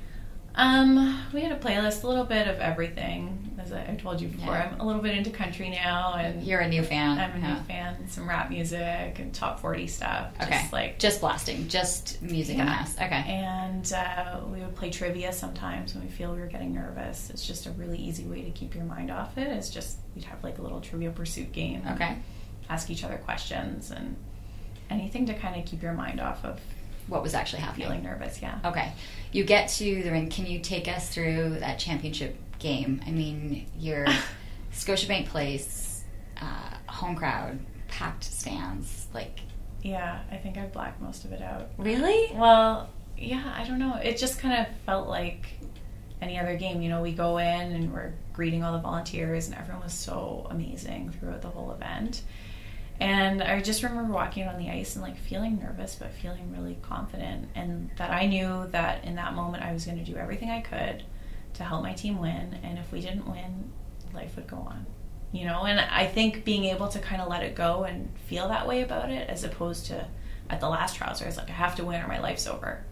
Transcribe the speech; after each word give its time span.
um, 0.56 1.24
we 1.34 1.42
had 1.42 1.52
a 1.52 1.58
playlist, 1.60 2.04
a 2.04 2.08
little 2.08 2.26
bit 2.26 2.48
of 2.48 2.58
everything. 2.60 3.47
As 3.68 3.74
I, 3.74 3.92
I 3.92 3.96
told 3.96 4.22
you 4.22 4.30
before, 4.30 4.54
Yeah. 4.54 4.70
I'm 4.74 4.80
a 4.80 4.86
little 4.86 5.02
bit 5.02 5.18
into 5.18 5.30
country 5.30 5.70
now, 5.70 6.14
and 6.16 6.42
You're 6.44 6.62
a 6.62 6.68
new 6.70 6.84
fan. 6.84 7.18
I'm 7.20 7.36
a 7.36 7.40
Yeah. 7.46 7.54
new 7.56 7.60
fan. 7.64 8.08
Some 8.10 8.28
rap 8.30 8.50
music 8.50 9.20
and 9.20 9.34
top 9.34 9.60
forty 9.60 9.88
stuff. 9.88 10.32
Okay. 10.42 10.52
Just 10.62 10.74
like 10.74 11.00
Just 11.00 11.20
blasting. 11.22 11.68
Just 11.68 12.22
music 12.22 12.58
and 12.58 12.68
Yeah. 12.70 12.76
mass. 12.76 12.96
Okay. 12.96 13.24
And 13.28 13.94
uh, 13.94 14.40
we 14.52 14.60
would 14.62 14.76
play 14.76 14.90
trivia 14.90 15.34
sometimes 15.34 15.94
when 15.94 16.04
we 16.06 16.10
feel 16.10 16.34
we 16.34 16.40
were 16.40 16.48
getting 16.48 16.74
nervous. 16.74 17.30
It's 17.30 17.46
just 17.46 17.66
a 17.66 17.72
really 17.72 17.98
easy 17.98 18.26
way 18.26 18.42
to 18.44 18.52
keep 18.52 18.74
your 18.74 18.86
mind 18.86 19.12
off 19.12 19.38
it. 19.38 19.48
It's 19.48 19.70
just 19.70 19.98
we'd 20.16 20.24
have 20.26 20.42
like 20.44 20.58
a 20.60 20.62
little 20.62 20.80
trivia 20.80 21.12
pursuit 21.12 21.52
game. 21.52 21.84
Okay. 21.92 22.16
Ask 22.70 22.90
each 22.90 23.04
other 23.04 23.18
questions 23.18 23.92
and 23.92 24.16
anything 24.90 25.26
to 25.26 25.34
kind 25.34 25.60
of 25.60 25.66
keep 25.66 25.82
your 25.82 25.94
mind 25.94 26.22
off 26.22 26.46
of 26.46 26.60
What 27.08 27.22
was 27.24 27.34
actually 27.34 27.62
happening? 27.62 27.88
feeling 27.88 28.04
nervous. 28.04 28.42
Yeah. 28.42 28.60
Okay. 28.64 28.92
You 29.34 29.44
get 29.44 29.68
to 29.70 30.04
the 30.04 30.12
ring. 30.12 30.30
Can 30.30 30.46
you 30.46 30.60
take 30.60 30.88
us 30.88 31.10
through 31.10 31.60
that 31.60 31.80
championship 31.80 32.38
game? 32.60 33.02
I 33.06 33.12
mean, 33.12 33.66
your 33.78 34.06
Scotiabank 34.74 35.28
Place, 35.28 36.04
uh, 36.42 36.76
home 36.88 37.16
crowd, 37.16 37.60
packed 37.88 38.24
stands. 38.24 39.08
Like, 39.14 39.40
Yeah, 39.82 40.20
I 40.32 40.38
think 40.38 40.58
I 40.58 40.66
blacked 40.66 41.02
most 41.02 41.26
of 41.26 41.32
it 41.32 41.42
out. 41.42 41.70
really? 41.78 42.32
Well, 42.36 42.90
yeah, 43.18 43.54
I 43.58 43.64
don't 43.66 43.80
know. 43.80 43.96
It 43.96 44.18
just 44.18 44.40
kind 44.40 44.60
of 44.66 44.74
felt 44.86 45.08
like 45.08 45.48
any 46.22 46.40
other 46.40 46.56
game. 46.56 46.82
You 46.82 46.90
know, 46.90 47.02
we 47.02 47.12
go 47.12 47.38
in 47.38 47.46
and 47.72 47.92
we're 47.94 48.14
greeting 48.34 48.64
all 48.64 48.74
the 48.74 48.80
volunteers, 48.80 49.48
and 49.48 49.56
everyone 49.56 49.84
was 49.84 49.94
so 49.94 50.46
amazing 50.52 51.12
throughout 51.12 51.42
the 51.42 51.50
whole 51.50 51.72
event. 51.72 52.24
And 53.00 53.44
I 53.44 53.62
just 53.62 53.84
remember 53.84 54.12
walking 54.12 54.48
on 54.48 54.58
the 54.58 54.70
ice 54.72 54.96
and 54.96 55.04
like 55.04 55.18
feeling 55.18 55.60
nervous, 55.60 55.96
but 55.96 56.12
feeling 56.14 56.52
really 56.52 56.78
confident, 56.82 57.48
and 57.56 57.90
that 57.98 58.10
I 58.12 58.26
knew 58.26 58.68
that 58.72 59.04
in 59.04 59.16
that 59.16 59.36
moment 59.36 59.64
I 59.64 59.72
was 59.74 59.86
going 59.86 60.04
to 60.04 60.04
do 60.04 60.18
everything 60.18 60.50
I 60.50 60.62
could 60.62 61.04
to 61.58 61.64
help 61.64 61.84
my 61.84 61.94
team 61.94 62.20
win. 62.20 62.60
And 62.64 62.80
if 62.80 62.92
we 62.92 63.02
didn't 63.02 63.30
win, 63.30 63.72
life 64.14 64.36
would 64.36 64.48
go 64.48 64.58
on. 64.58 64.86
You 65.32 65.46
know, 65.46 65.66
and 65.66 65.80
I 65.80 66.08
think 66.08 66.46
being 66.46 66.66
able 66.66 66.88
to 66.88 67.00
kind 67.00 67.22
of 67.22 67.28
let 67.28 67.44
it 67.44 67.54
go 67.54 67.84
and 67.84 68.10
feel 68.28 68.48
that 68.48 68.68
way 68.68 68.82
about 68.82 69.12
it, 69.12 69.30
as 69.30 69.44
opposed 69.44 69.88
to 69.88 70.08
at 70.50 70.62
the 70.62 70.70
last 70.70 71.00
where 71.02 71.12
like, 71.12 71.50
I 71.50 71.54
have 71.54 71.76
to 71.76 71.84
win 71.86 72.02
or 72.02 72.08
my 72.08 72.20
life's 72.20 72.48
over, 72.48 72.84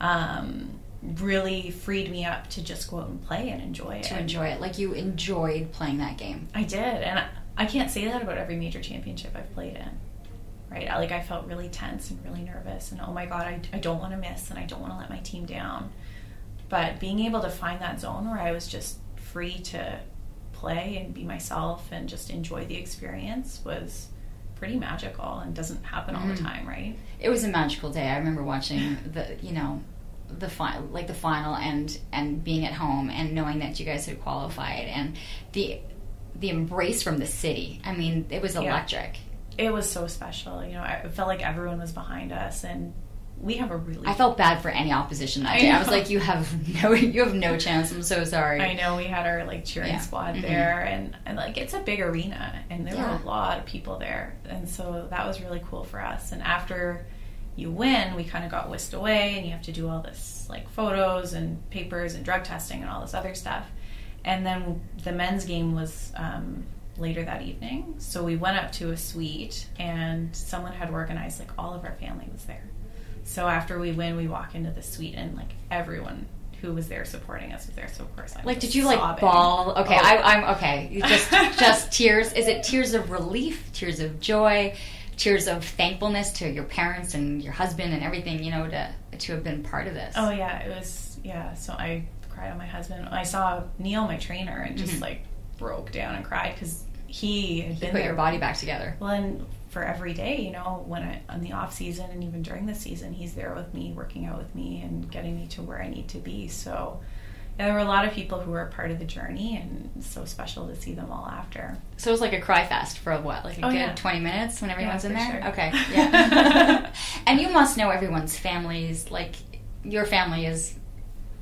um, 0.00 0.78
really 1.02 1.70
freed 1.70 2.10
me 2.10 2.24
up 2.24 2.50
to 2.50 2.62
just 2.62 2.90
go 2.90 2.98
out 2.98 3.08
and 3.08 3.24
play 3.24 3.48
and 3.48 3.62
enjoy 3.62 3.96
it. 3.96 4.04
To 4.04 4.18
enjoy 4.18 4.48
it. 4.48 4.60
Like, 4.60 4.78
you 4.78 4.92
enjoyed 4.92 5.72
playing 5.72 5.98
that 5.98 6.18
game. 6.18 6.48
I 6.54 6.64
did, 6.64 6.78
and 6.78 7.20
I, 7.20 7.28
I 7.56 7.66
can't 7.66 7.90
say 7.90 8.04
that 8.04 8.22
about 8.22 8.36
every 8.36 8.56
major 8.56 8.82
championship 8.82 9.34
I've 9.34 9.52
played 9.54 9.76
in. 9.76 9.90
Right, 10.70 10.86
I, 10.86 10.98
like 10.98 11.12
I 11.12 11.22
felt 11.22 11.46
really 11.46 11.70
tense 11.70 12.10
and 12.10 12.22
really 12.26 12.42
nervous, 12.42 12.92
and 12.92 13.00
oh 13.00 13.10
my 13.10 13.24
god, 13.24 13.46
I, 13.46 13.60
I 13.72 13.78
don't 13.78 13.98
want 13.98 14.12
to 14.12 14.18
miss, 14.18 14.50
and 14.50 14.58
I 14.58 14.66
don't 14.66 14.80
want 14.80 14.92
to 14.92 14.98
let 14.98 15.08
my 15.08 15.20
team 15.20 15.46
down. 15.46 15.90
But 16.68 17.00
being 17.00 17.20
able 17.20 17.40
to 17.40 17.50
find 17.50 17.80
that 17.80 18.00
zone 18.00 18.28
where 18.30 18.38
I 18.38 18.52
was 18.52 18.66
just 18.68 18.98
free 19.16 19.58
to 19.58 20.00
play 20.52 20.98
and 21.02 21.14
be 21.14 21.24
myself 21.24 21.88
and 21.92 22.08
just 22.08 22.30
enjoy 22.30 22.64
the 22.66 22.76
experience 22.76 23.60
was 23.64 24.08
pretty 24.56 24.76
magical 24.76 25.38
and 25.38 25.54
doesn't 25.54 25.84
happen 25.84 26.16
all 26.16 26.26
the 26.26 26.34
mm-hmm. 26.34 26.44
time, 26.44 26.68
right? 26.68 26.96
It 27.20 27.28
was 27.28 27.44
a 27.44 27.48
magical 27.48 27.90
day. 27.90 28.08
I 28.08 28.18
remember 28.18 28.42
watching 28.42 28.98
the, 29.12 29.36
you 29.40 29.52
know, 29.52 29.80
the 30.28 30.48
final, 30.48 30.86
like 30.88 31.06
the 31.06 31.14
final, 31.14 31.54
and 31.54 31.98
and 32.12 32.44
being 32.44 32.66
at 32.66 32.72
home 32.74 33.08
and 33.08 33.34
knowing 33.34 33.60
that 33.60 33.80
you 33.80 33.86
guys 33.86 34.04
had 34.04 34.20
qualified, 34.20 34.84
and 34.86 35.16
the 35.52 35.80
the 36.34 36.50
embrace 36.50 37.02
from 37.02 37.18
the 37.18 37.26
city. 37.26 37.80
I 37.84 37.94
mean, 37.94 38.26
it 38.30 38.42
was 38.42 38.54
Yeah. 38.54 38.62
electric. 38.62 39.16
It 39.56 39.72
was 39.72 39.90
so 39.90 40.06
special. 40.06 40.64
You 40.64 40.74
know, 40.74 40.82
I 40.82 41.08
felt 41.08 41.28
like 41.28 41.42
everyone 41.42 41.78
was 41.80 41.92
behind 41.92 42.32
us, 42.32 42.62
and 42.62 42.92
we 43.40 43.54
have 43.54 43.70
a 43.70 43.76
really 43.76 44.06
I 44.06 44.14
felt 44.14 44.36
bad 44.36 44.60
for 44.62 44.68
any 44.68 44.92
opposition 44.92 45.44
that 45.44 45.52
I 45.56 45.60
day. 45.60 45.70
I 45.70 45.78
was 45.78 45.88
like, 45.88 46.10
you 46.10 46.18
have 46.18 46.82
no, 46.82 46.92
you 46.94 47.22
have 47.24 47.34
no 47.34 47.56
chance. 47.56 47.92
I'm 47.92 48.02
so 48.02 48.24
sorry. 48.24 48.60
I 48.60 48.74
know 48.74 48.96
we 48.96 49.04
had 49.04 49.26
our 49.26 49.44
like 49.44 49.64
cheering 49.64 49.90
Yeah. 49.92 50.00
squad 50.00 50.34
Mhm. 50.34 50.42
there, 50.42 50.80
and, 50.80 51.16
and 51.24 51.36
like 51.36 51.56
it's 51.56 51.74
a 51.74 51.80
big 51.80 52.00
arena, 52.00 52.62
and 52.70 52.86
there 52.86 52.94
Yeah. 52.94 53.16
were 53.16 53.22
a 53.22 53.26
lot 53.26 53.58
of 53.58 53.64
people 53.66 53.98
there, 53.98 54.34
and 54.48 54.68
so 54.68 55.06
that 55.10 55.26
was 55.26 55.40
really 55.40 55.62
cool 55.70 55.84
for 55.84 56.00
us. 56.00 56.32
And 56.32 56.42
after 56.42 57.06
you 57.54 57.70
win, 57.70 58.14
we 58.16 58.24
kind 58.24 58.44
of 58.44 58.50
got 58.50 58.68
whisked 58.70 58.94
away, 58.94 59.34
and 59.36 59.44
you 59.46 59.52
have 59.52 59.62
to 59.62 59.72
do 59.72 59.88
all 59.88 60.00
this 60.02 60.46
like 60.48 60.68
photos 60.70 61.32
and 61.32 61.68
papers 61.70 62.14
and 62.14 62.24
drug 62.24 62.42
testing 62.44 62.82
and 62.82 62.90
all 62.90 63.00
this 63.00 63.14
other 63.14 63.34
stuff. 63.34 63.66
And 64.24 64.44
then 64.44 64.80
the 65.04 65.12
men's 65.12 65.44
game 65.44 65.74
was 65.74 66.12
um, 66.16 66.64
later 66.96 67.24
that 67.24 67.42
evening, 67.42 67.94
so 67.98 68.24
we 68.24 68.34
went 68.36 68.56
up 68.56 68.72
to 68.72 68.90
a 68.90 68.96
suite, 68.96 69.68
and 69.78 70.34
someone 70.34 70.72
had 70.72 70.90
organized 70.90 71.38
like 71.38 71.50
all 71.56 71.72
of 71.72 71.84
our 71.84 71.94
family 72.00 72.28
was 72.32 72.44
there. 72.44 72.64
So 73.28 73.46
after 73.46 73.78
we 73.78 73.92
win, 73.92 74.16
we 74.16 74.26
walk 74.26 74.54
into 74.54 74.70
the 74.70 74.82
suite, 74.82 75.14
and 75.16 75.36
like 75.36 75.50
everyone 75.70 76.26
who 76.62 76.72
was 76.72 76.88
there 76.88 77.04
supporting 77.04 77.52
us 77.52 77.66
was 77.66 77.76
there. 77.76 77.88
So 77.88 78.02
of 78.04 78.16
course, 78.16 78.34
I'm 78.36 78.44
like, 78.44 78.58
did 78.58 78.74
you 78.74 78.84
like 78.84 79.20
ball? 79.20 79.74
Okay, 79.76 79.96
Oh. 79.96 80.02
I, 80.04 80.34
I'm 80.34 80.56
okay. 80.56 80.88
You 80.90 81.02
Just, 81.02 81.30
just 81.58 81.92
tears. 81.92 82.32
Is 82.32 82.48
it 82.48 82.62
tears 82.64 82.94
of 82.94 83.10
relief, 83.10 83.70
tears 83.72 84.00
of 84.00 84.18
joy, 84.18 84.74
tears 85.16 85.46
of 85.46 85.64
thankfulness 85.64 86.30
to 86.32 86.48
your 86.50 86.64
parents 86.64 87.14
and 87.14 87.42
your 87.42 87.52
husband 87.52 87.92
and 87.92 88.02
everything? 88.02 88.42
You 88.42 88.50
know, 88.50 88.66
to 88.68 88.92
to 89.18 89.32
have 89.32 89.44
been 89.44 89.62
part 89.62 89.86
of 89.86 89.94
this. 89.94 90.14
Oh 90.16 90.30
yeah, 90.30 90.60
it 90.60 90.74
was 90.74 91.18
yeah. 91.22 91.54
So 91.54 91.74
I 91.74 92.06
cried 92.30 92.50
on 92.50 92.58
my 92.58 92.66
husband. 92.66 93.08
I 93.10 93.22
saw 93.24 93.62
Neil, 93.78 94.04
my 94.06 94.16
trainer, 94.16 94.62
and 94.66 94.76
just 94.78 94.94
Mhm. 94.94 95.00
like 95.02 95.20
broke 95.58 95.92
down 95.92 96.14
and 96.14 96.24
cried 96.24 96.54
because 96.54 96.82
he 97.06 97.60
had 97.60 97.74
You 97.74 97.80
been 97.80 97.90
put 97.90 97.96
there. 97.98 98.06
your 98.06 98.14
body 98.14 98.38
back 98.38 98.56
together. 98.56 98.96
Well, 99.00 99.10
and 99.10 99.46
for 99.68 99.82
every 99.82 100.14
day, 100.14 100.40
you 100.40 100.50
know, 100.52 100.84
when 100.86 101.02
I 101.02 101.22
on 101.28 101.40
the 101.40 101.52
off 101.52 101.74
season 101.74 102.10
and 102.10 102.24
even 102.24 102.42
during 102.42 102.66
the 102.66 102.74
season, 102.74 103.12
he's 103.12 103.34
there 103.34 103.52
with 103.54 103.72
me, 103.74 103.92
working 103.92 104.24
out 104.26 104.38
with 104.38 104.54
me, 104.54 104.80
and 104.82 105.10
getting 105.10 105.36
me 105.36 105.46
to 105.48 105.62
where 105.62 105.82
I 105.82 105.88
need 105.88 106.08
to 106.08 106.18
be. 106.18 106.48
So. 106.48 107.00
Yeah, 107.58 107.64
there 107.66 107.74
were 107.74 107.80
a 107.80 107.84
lot 107.86 108.04
of 108.04 108.12
people 108.12 108.38
who 108.38 108.52
were 108.52 108.62
a 108.62 108.68
part 108.70 108.92
of 108.92 109.00
the 109.00 109.04
journey, 109.04 109.56
and 109.56 109.90
it's 109.96 110.06
so 110.06 110.24
special 110.24 110.68
to 110.68 110.76
see 110.76 110.94
them 110.94 111.10
all 111.10 111.26
after. 111.26 111.76
So 111.96 112.08
it 112.08 112.12
was 112.12 112.20
like 112.20 112.32
a 112.32 112.40
cry 112.40 112.64
fest 112.64 113.00
for 113.00 113.20
what, 113.20 113.44
like 113.44 113.58
a 113.58 113.66
Oh, 113.66 113.70
good 113.70 113.74
yeah. 113.78 113.94
twenty 113.96 114.20
minutes 114.20 114.60
when 114.62 114.70
everyone's 114.70 115.04
in 115.04 115.12
there. 115.12 115.42
sure. 115.42 115.48
Okay, 115.50 115.72
yeah. 115.92 116.92
and 117.26 117.40
you 117.40 117.48
must 117.48 117.76
know 117.76 117.90
everyone's 117.90 118.38
families. 118.38 119.10
Like 119.10 119.34
your 119.82 120.06
family 120.06 120.46
is, 120.46 120.76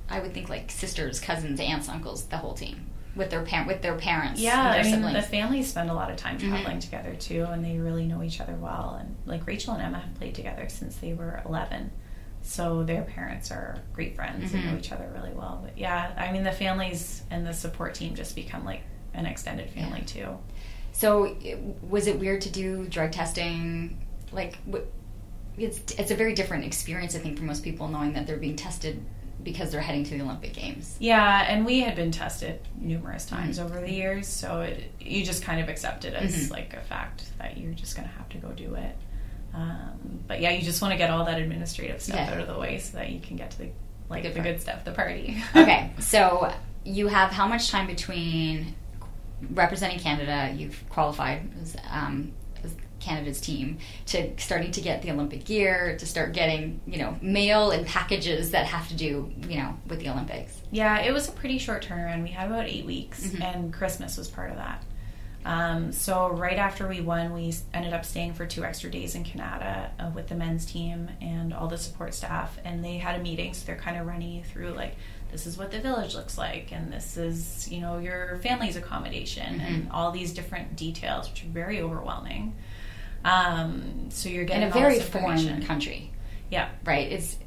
I 0.08 0.20
would 0.20 0.32
think, 0.32 0.48
like 0.48 0.70
sisters, 0.70 1.20
cousins, 1.20 1.60
aunts, 1.60 1.86
uncles, 1.90 2.24
the 2.24 2.38
whole 2.38 2.54
team 2.54 2.86
with 3.16 3.30
their 3.30 3.42
parent 3.42 3.66
with 3.66 3.82
their 3.82 3.96
parents. 3.96 4.40
Yeah, 4.40 4.66
and 4.66 4.74
their 4.74 4.80
I 4.80 4.84
mean, 4.84 4.94
siblings. 4.94 5.14
the 5.24 5.30
families 5.30 5.68
spend 5.68 5.90
a 5.90 5.94
lot 5.94 6.10
of 6.10 6.16
time 6.16 6.38
Mhm. 6.38 6.48
traveling 6.50 6.78
together 6.80 7.14
too, 7.14 7.44
and 7.50 7.64
they 7.64 7.78
really 7.78 8.06
know 8.06 8.22
each 8.22 8.40
other 8.40 8.54
well. 8.54 8.98
And 9.00 9.16
like 9.24 9.46
Rachel 9.46 9.74
and 9.74 9.82
Emma 9.82 9.98
have 10.00 10.14
played 10.14 10.34
together 10.34 10.68
since 10.68 10.96
they 10.96 11.14
were 11.14 11.40
11. 11.46 11.90
So 12.42 12.84
their 12.84 13.02
parents 13.02 13.50
are 13.50 13.78
great 13.92 14.14
friends 14.14 14.52
and 14.52 14.62
Mhm. 14.62 14.72
know 14.72 14.78
each 14.78 14.92
other 14.92 15.10
really 15.14 15.32
well. 15.32 15.60
But 15.64 15.76
yeah, 15.78 16.12
I 16.16 16.30
mean, 16.30 16.44
the 16.44 16.52
families 16.52 17.22
and 17.30 17.44
the 17.46 17.52
support 17.54 17.94
team 17.94 18.14
just 18.14 18.36
become 18.36 18.64
like 18.64 18.82
an 19.14 19.26
extended 19.26 19.70
family 19.70 20.02
too. 20.02 20.36
So, 20.92 21.36
was 21.82 22.06
it 22.06 22.18
weird 22.20 22.42
to 22.42 22.50
do 22.50 22.86
drug 22.86 23.12
testing? 23.12 23.98
Like, 24.32 24.58
it's 25.58 25.78
it's 25.98 26.10
a 26.10 26.14
very 26.14 26.34
different 26.34 26.64
experience, 26.64 27.14
I 27.14 27.18
think, 27.18 27.38
for 27.38 27.44
most 27.44 27.62
people, 27.64 27.88
knowing 27.88 28.12
that 28.14 28.26
they're 28.26 28.36
being 28.36 28.56
tested 28.56 29.02
because 29.46 29.70
they're 29.70 29.80
heading 29.80 30.02
to 30.02 30.10
the 30.10 30.20
Olympic 30.22 30.52
Games. 30.52 30.96
Yeah, 30.98 31.46
and 31.48 31.64
we 31.64 31.80
had 31.80 31.94
been 31.94 32.10
tested 32.10 32.58
numerous 32.78 33.24
times 33.24 33.58
Mhm. 33.60 33.64
over 33.64 33.80
the 33.80 33.90
years, 33.92 34.26
so 34.26 34.62
it, 34.62 34.90
you 35.00 35.24
just 35.24 35.42
kind 35.44 35.60
of 35.60 35.68
accept 35.68 36.04
it 36.04 36.14
as 36.14 36.34
Mhm. 36.34 36.50
like 36.50 36.74
a 36.74 36.80
fact 36.80 37.22
that 37.38 37.56
you're 37.56 37.72
just 37.72 37.94
going 37.96 38.08
to 38.08 38.14
have 38.16 38.28
to 38.30 38.38
go 38.38 38.48
do 38.50 38.74
it. 38.74 38.96
Um, 39.54 40.20
but 40.26 40.40
yeah, 40.40 40.50
you 40.50 40.62
just 40.62 40.82
want 40.82 40.92
to 40.92 40.98
get 40.98 41.10
all 41.10 41.24
that 41.24 41.40
administrative 41.40 42.02
stuff 42.02 42.16
Yeah. 42.16 42.32
out 42.34 42.40
of 42.40 42.48
the 42.48 42.58
way 42.58 42.76
so 42.78 42.98
that 42.98 43.10
you 43.10 43.20
can 43.20 43.36
get 43.36 43.52
to 43.52 43.58
the 43.58 43.68
like 44.08 44.24
good 44.24 44.34
the 44.34 44.40
part. 44.40 44.44
good 44.54 44.60
stuff, 44.60 44.84
the 44.84 44.90
party. 44.92 45.36
okay, 45.56 45.90
so 46.00 46.52
you 46.84 47.06
have 47.06 47.30
how 47.30 47.46
much 47.46 47.70
time 47.70 47.86
between 47.86 48.74
representing 49.50 50.00
Canada? 50.00 50.52
You've 50.56 50.82
qualified. 50.90 51.48
Um, 51.90 52.32
Canada's 53.06 53.40
team 53.40 53.78
to 54.06 54.32
starting 54.38 54.72
to 54.72 54.80
get 54.80 55.02
the 55.02 55.10
Olympic 55.12 55.44
gear, 55.44 55.96
to 55.98 56.06
start 56.06 56.32
getting, 56.32 56.80
you 56.86 56.98
know, 56.98 57.16
mail 57.22 57.70
and 57.70 57.86
packages 57.86 58.50
that 58.50 58.66
have 58.66 58.88
to 58.88 58.94
do, 58.94 59.32
you 59.48 59.56
know, 59.58 59.74
with 59.86 60.00
the 60.00 60.08
Olympics? 60.08 60.60
Yeah, 60.72 60.98
it 61.00 61.12
was 61.12 61.28
a 61.28 61.32
pretty 61.32 61.58
short 61.58 61.86
turnaround. 61.86 62.22
We 62.24 62.30
had 62.30 62.48
about 62.50 62.66
eight 62.66 62.84
weeks, 62.84 63.22
Mm-hmm. 63.26 63.42
and 63.42 63.72
Christmas 63.72 64.16
was 64.16 64.28
part 64.28 64.50
of 64.50 64.56
that. 64.56 64.82
Um, 65.44 65.92
so 65.92 66.30
right 66.30 66.58
after 66.58 66.88
we 66.88 67.00
won, 67.00 67.32
we 67.32 67.54
ended 67.72 67.92
up 67.92 68.04
staying 68.04 68.34
for 68.34 68.46
two 68.46 68.64
extra 68.64 68.90
days 68.90 69.14
in 69.14 69.22
Kanata 69.22 69.90
uh, 70.00 70.10
with 70.12 70.26
the 70.28 70.34
men's 70.34 70.66
team 70.66 71.08
and 71.20 71.54
all 71.54 71.68
the 71.68 71.78
support 71.78 72.14
staff, 72.14 72.58
and 72.64 72.84
they 72.84 72.96
had 72.98 73.20
a 73.20 73.22
meeting. 73.22 73.54
So 73.54 73.64
they're 73.64 73.76
kind 73.76 73.96
of 73.96 74.06
running 74.08 74.32
you 74.32 74.42
through 74.42 74.70
like, 74.70 74.96
this 75.30 75.46
is 75.46 75.56
what 75.56 75.70
the 75.70 75.78
village 75.78 76.16
looks 76.16 76.36
like, 76.36 76.72
and 76.72 76.92
this 76.92 77.16
is 77.16 77.68
you 77.70 77.80
know 77.80 77.98
your 77.98 78.38
family's 78.42 78.74
accommodation, 78.76 79.60
and 79.60 79.88
all 79.92 80.10
these 80.10 80.32
different 80.32 80.74
details, 80.74 81.28
which 81.30 81.44
are 81.44 81.48
very 81.48 81.80
overwhelming. 81.80 82.54
Um, 83.26 84.10
so 84.10 84.28
you're 84.28 84.44
getting 84.44 84.62
In 84.62 84.68
a 84.68 84.72
very 84.72 85.00
foreign 85.00 85.64
country, 85.64 86.12
Yeah, 86.50 86.68
right? 86.84 87.10
It's 87.10 87.38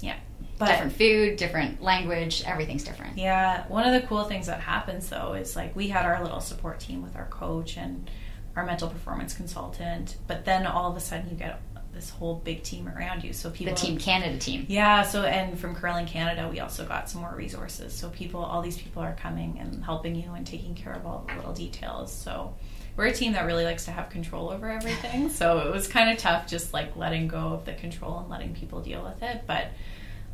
yeah, 0.00 0.16
but 0.58 0.66
different 0.68 0.92
food, 0.94 1.36
different 1.36 1.82
language, 1.82 2.42
everything's 2.46 2.84
different. 2.84 3.18
Yeah, 3.18 3.66
one 3.68 3.84
of 3.84 4.00
the 4.00 4.06
cool 4.06 4.24
things 4.24 4.46
that 4.46 4.60
happens 4.60 5.08
though 5.08 5.34
is 5.34 5.54
like 5.54 5.76
we 5.76 5.88
had 5.88 6.04
our 6.04 6.22
little 6.22 6.40
support 6.40 6.80
team 6.80 7.02
with 7.02 7.16
our 7.16 7.26
coach 7.26 7.76
and 7.76 8.10
our 8.56 8.64
mental 8.64 8.88
performance 8.88 9.34
consultant, 9.34 10.16
but 10.26 10.44
then 10.44 10.66
all 10.66 10.90
of 10.90 10.96
a 10.96 11.00
sudden 11.00 11.30
you 11.30 11.36
get 11.36 11.60
this 11.92 12.10
whole 12.10 12.36
big 12.36 12.62
team 12.62 12.88
around 12.88 13.24
you. 13.24 13.32
So 13.32 13.50
people 13.50 13.74
The 13.74 13.80
Team 13.80 13.98
Canada 13.98 14.38
team. 14.38 14.66
Yeah, 14.68 15.02
so 15.02 15.24
and 15.24 15.58
from 15.58 15.74
Curling 15.74 16.06
Canada 16.06 16.48
we 16.50 16.60
also 16.60 16.84
got 16.86 17.10
some 17.10 17.20
more 17.20 17.34
resources. 17.34 17.92
So 17.92 18.08
people 18.10 18.42
all 18.42 18.62
these 18.62 18.78
people 18.78 19.02
are 19.02 19.14
coming 19.14 19.58
and 19.60 19.84
helping 19.84 20.14
you 20.14 20.32
and 20.32 20.46
taking 20.46 20.74
care 20.74 20.92
of 20.92 21.06
all 21.06 21.26
the 21.28 21.34
little 21.36 21.52
details. 21.52 22.12
So 22.12 22.54
we're 22.98 23.06
a 23.06 23.12
team 23.12 23.32
that 23.34 23.46
really 23.46 23.64
likes 23.64 23.84
to 23.84 23.92
have 23.92 24.10
control 24.10 24.50
over 24.50 24.68
everything. 24.68 25.30
so 25.30 25.58
it 25.60 25.70
was 25.72 25.86
kind 25.86 26.10
of 26.10 26.18
tough 26.18 26.46
just 26.48 26.74
like 26.74 26.96
letting 26.96 27.28
go 27.28 27.38
of 27.54 27.64
the 27.64 27.72
control 27.74 28.18
and 28.18 28.28
letting 28.28 28.52
people 28.54 28.80
deal 28.80 29.02
with 29.04 29.22
it, 29.22 29.42
but 29.46 29.68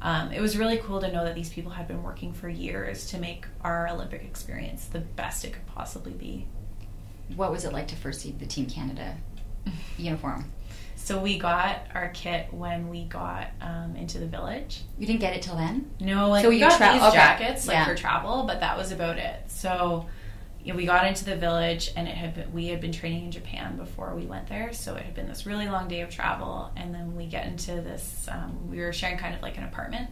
um, 0.00 0.32
it 0.32 0.40
was 0.40 0.56
really 0.56 0.78
cool 0.78 1.00
to 1.00 1.12
know 1.12 1.24
that 1.24 1.34
these 1.34 1.50
people 1.50 1.70
had 1.72 1.86
been 1.86 2.02
working 2.02 2.32
for 2.32 2.48
years 2.48 3.06
to 3.08 3.18
make 3.18 3.46
our 3.62 3.86
Olympic 3.88 4.22
experience 4.24 4.86
the 4.86 4.98
best 5.00 5.44
it 5.44 5.52
could 5.52 5.66
possibly 5.66 6.12
be. 6.12 6.46
What 7.36 7.50
was 7.52 7.64
it 7.64 7.72
like 7.72 7.88
to 7.88 7.96
first 7.96 8.20
see 8.22 8.32
the 8.32 8.46
Team 8.46 8.66
Canada 8.66 9.16
uniform? 9.96 10.50
So 10.96 11.18
we 11.18 11.38
got 11.38 11.80
our 11.94 12.08
kit 12.14 12.48
when 12.52 12.88
we 12.88 13.04
got 13.04 13.48
um, 13.60 13.94
into 13.96 14.18
the 14.18 14.26
village. 14.26 14.82
You 14.98 15.06
didn't 15.06 15.20
get 15.20 15.36
it 15.36 15.42
till 15.42 15.56
then? 15.56 15.90
No, 16.00 16.28
like 16.30 16.42
So 16.42 16.48
we 16.48 16.60
got 16.60 16.78
tra- 16.78 16.92
these 16.94 17.02
okay. 17.02 17.12
jackets 17.16 17.66
like 17.66 17.74
Yeah. 17.74 17.84
for 17.86 17.94
travel, 17.94 18.44
but 18.46 18.60
that 18.60 18.76
was 18.78 18.90
about 18.92 19.18
it. 19.18 19.50
So 19.50 20.06
you 20.64 20.72
know, 20.72 20.76
we 20.78 20.86
got 20.86 21.06
into 21.06 21.24
the 21.26 21.36
village, 21.36 21.92
and 21.94 22.08
it 22.08 22.14
had 22.14 22.34
been, 22.34 22.52
we 22.52 22.68
had 22.68 22.80
been 22.80 22.92
training 22.92 23.26
in 23.26 23.30
Japan 23.30 23.76
before 23.76 24.14
we 24.14 24.24
went 24.24 24.48
there, 24.48 24.72
so 24.72 24.94
it 24.94 25.04
had 25.04 25.14
been 25.14 25.28
this 25.28 25.44
really 25.44 25.68
long 25.68 25.88
day 25.88 26.00
of 26.00 26.08
travel. 26.08 26.72
And 26.76 26.94
then 26.94 27.14
we 27.14 27.26
get 27.26 27.46
into 27.46 27.72
this. 27.72 28.26
Um, 28.30 28.70
we 28.70 28.80
were 28.80 28.92
sharing 28.92 29.18
kind 29.18 29.34
of 29.34 29.42
like 29.42 29.58
an 29.58 29.64
apartment. 29.64 30.08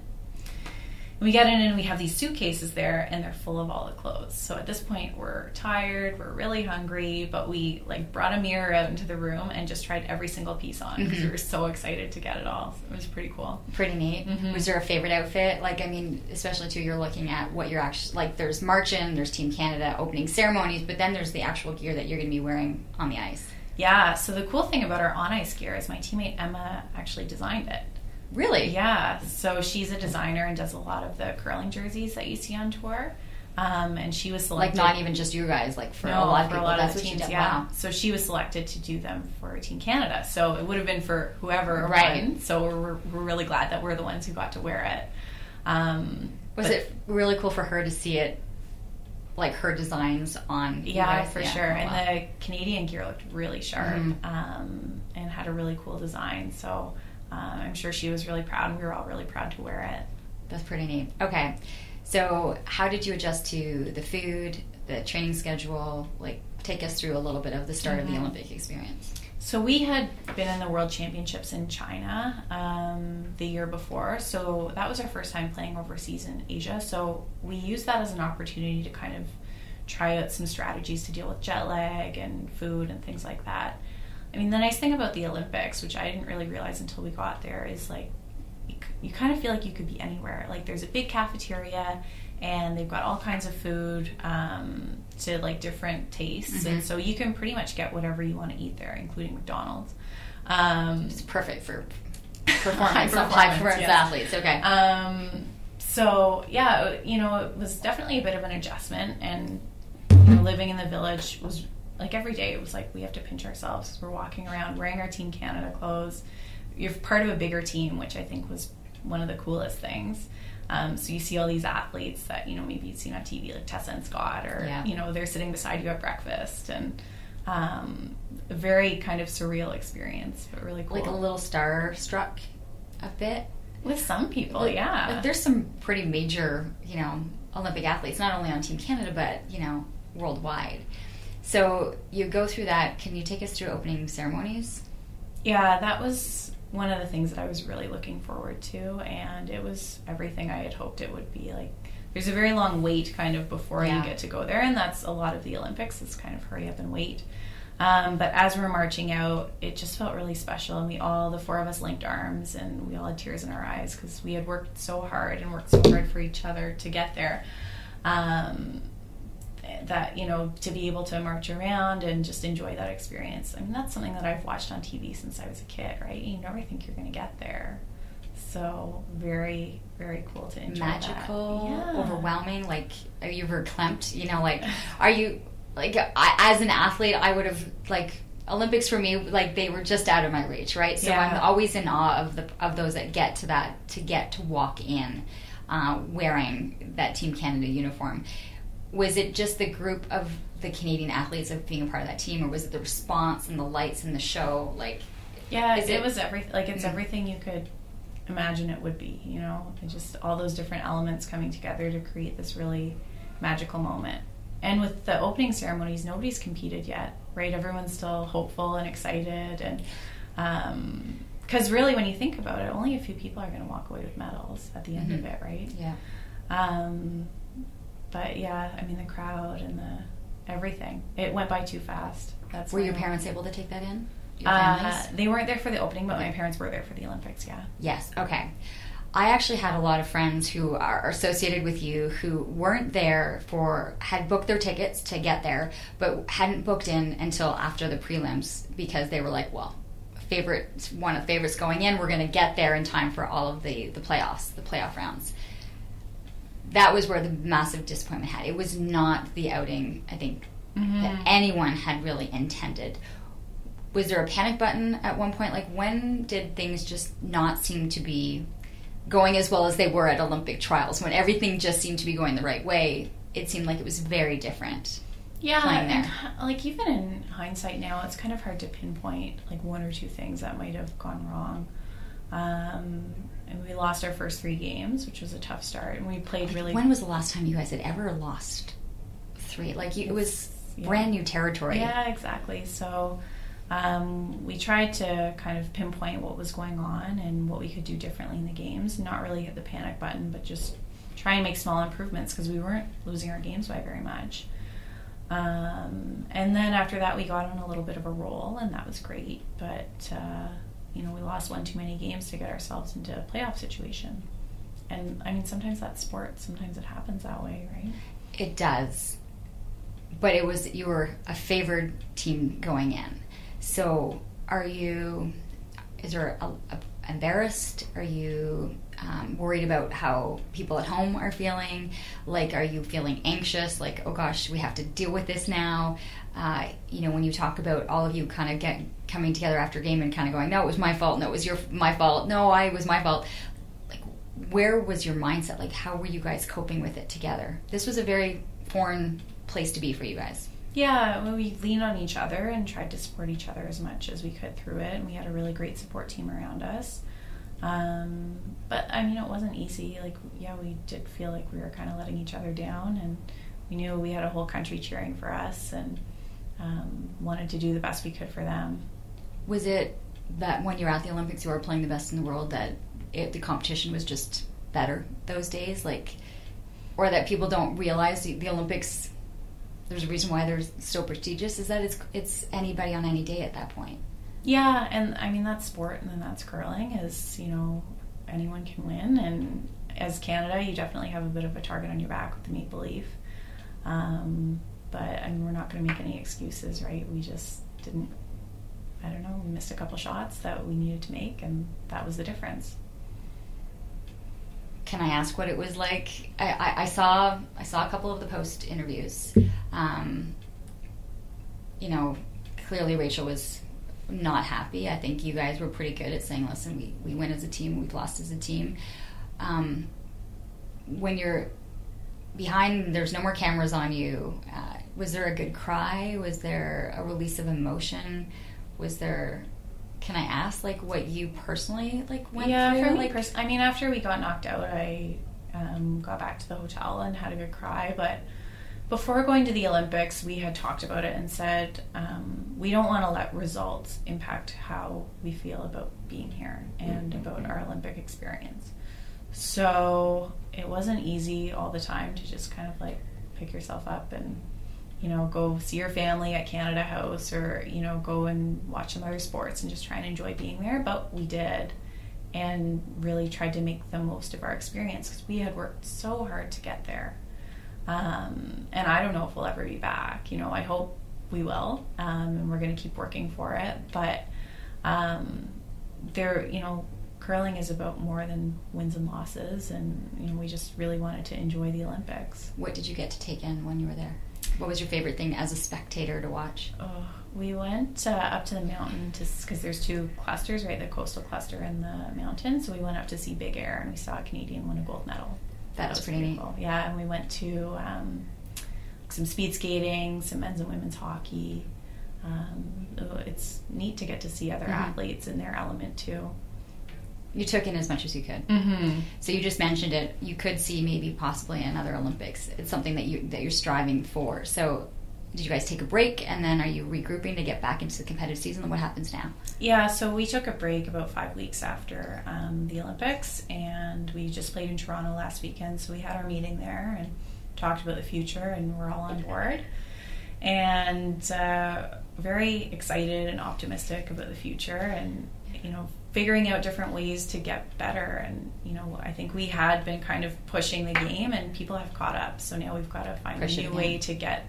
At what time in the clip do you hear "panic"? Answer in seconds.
264.26-264.58, 299.61-299.98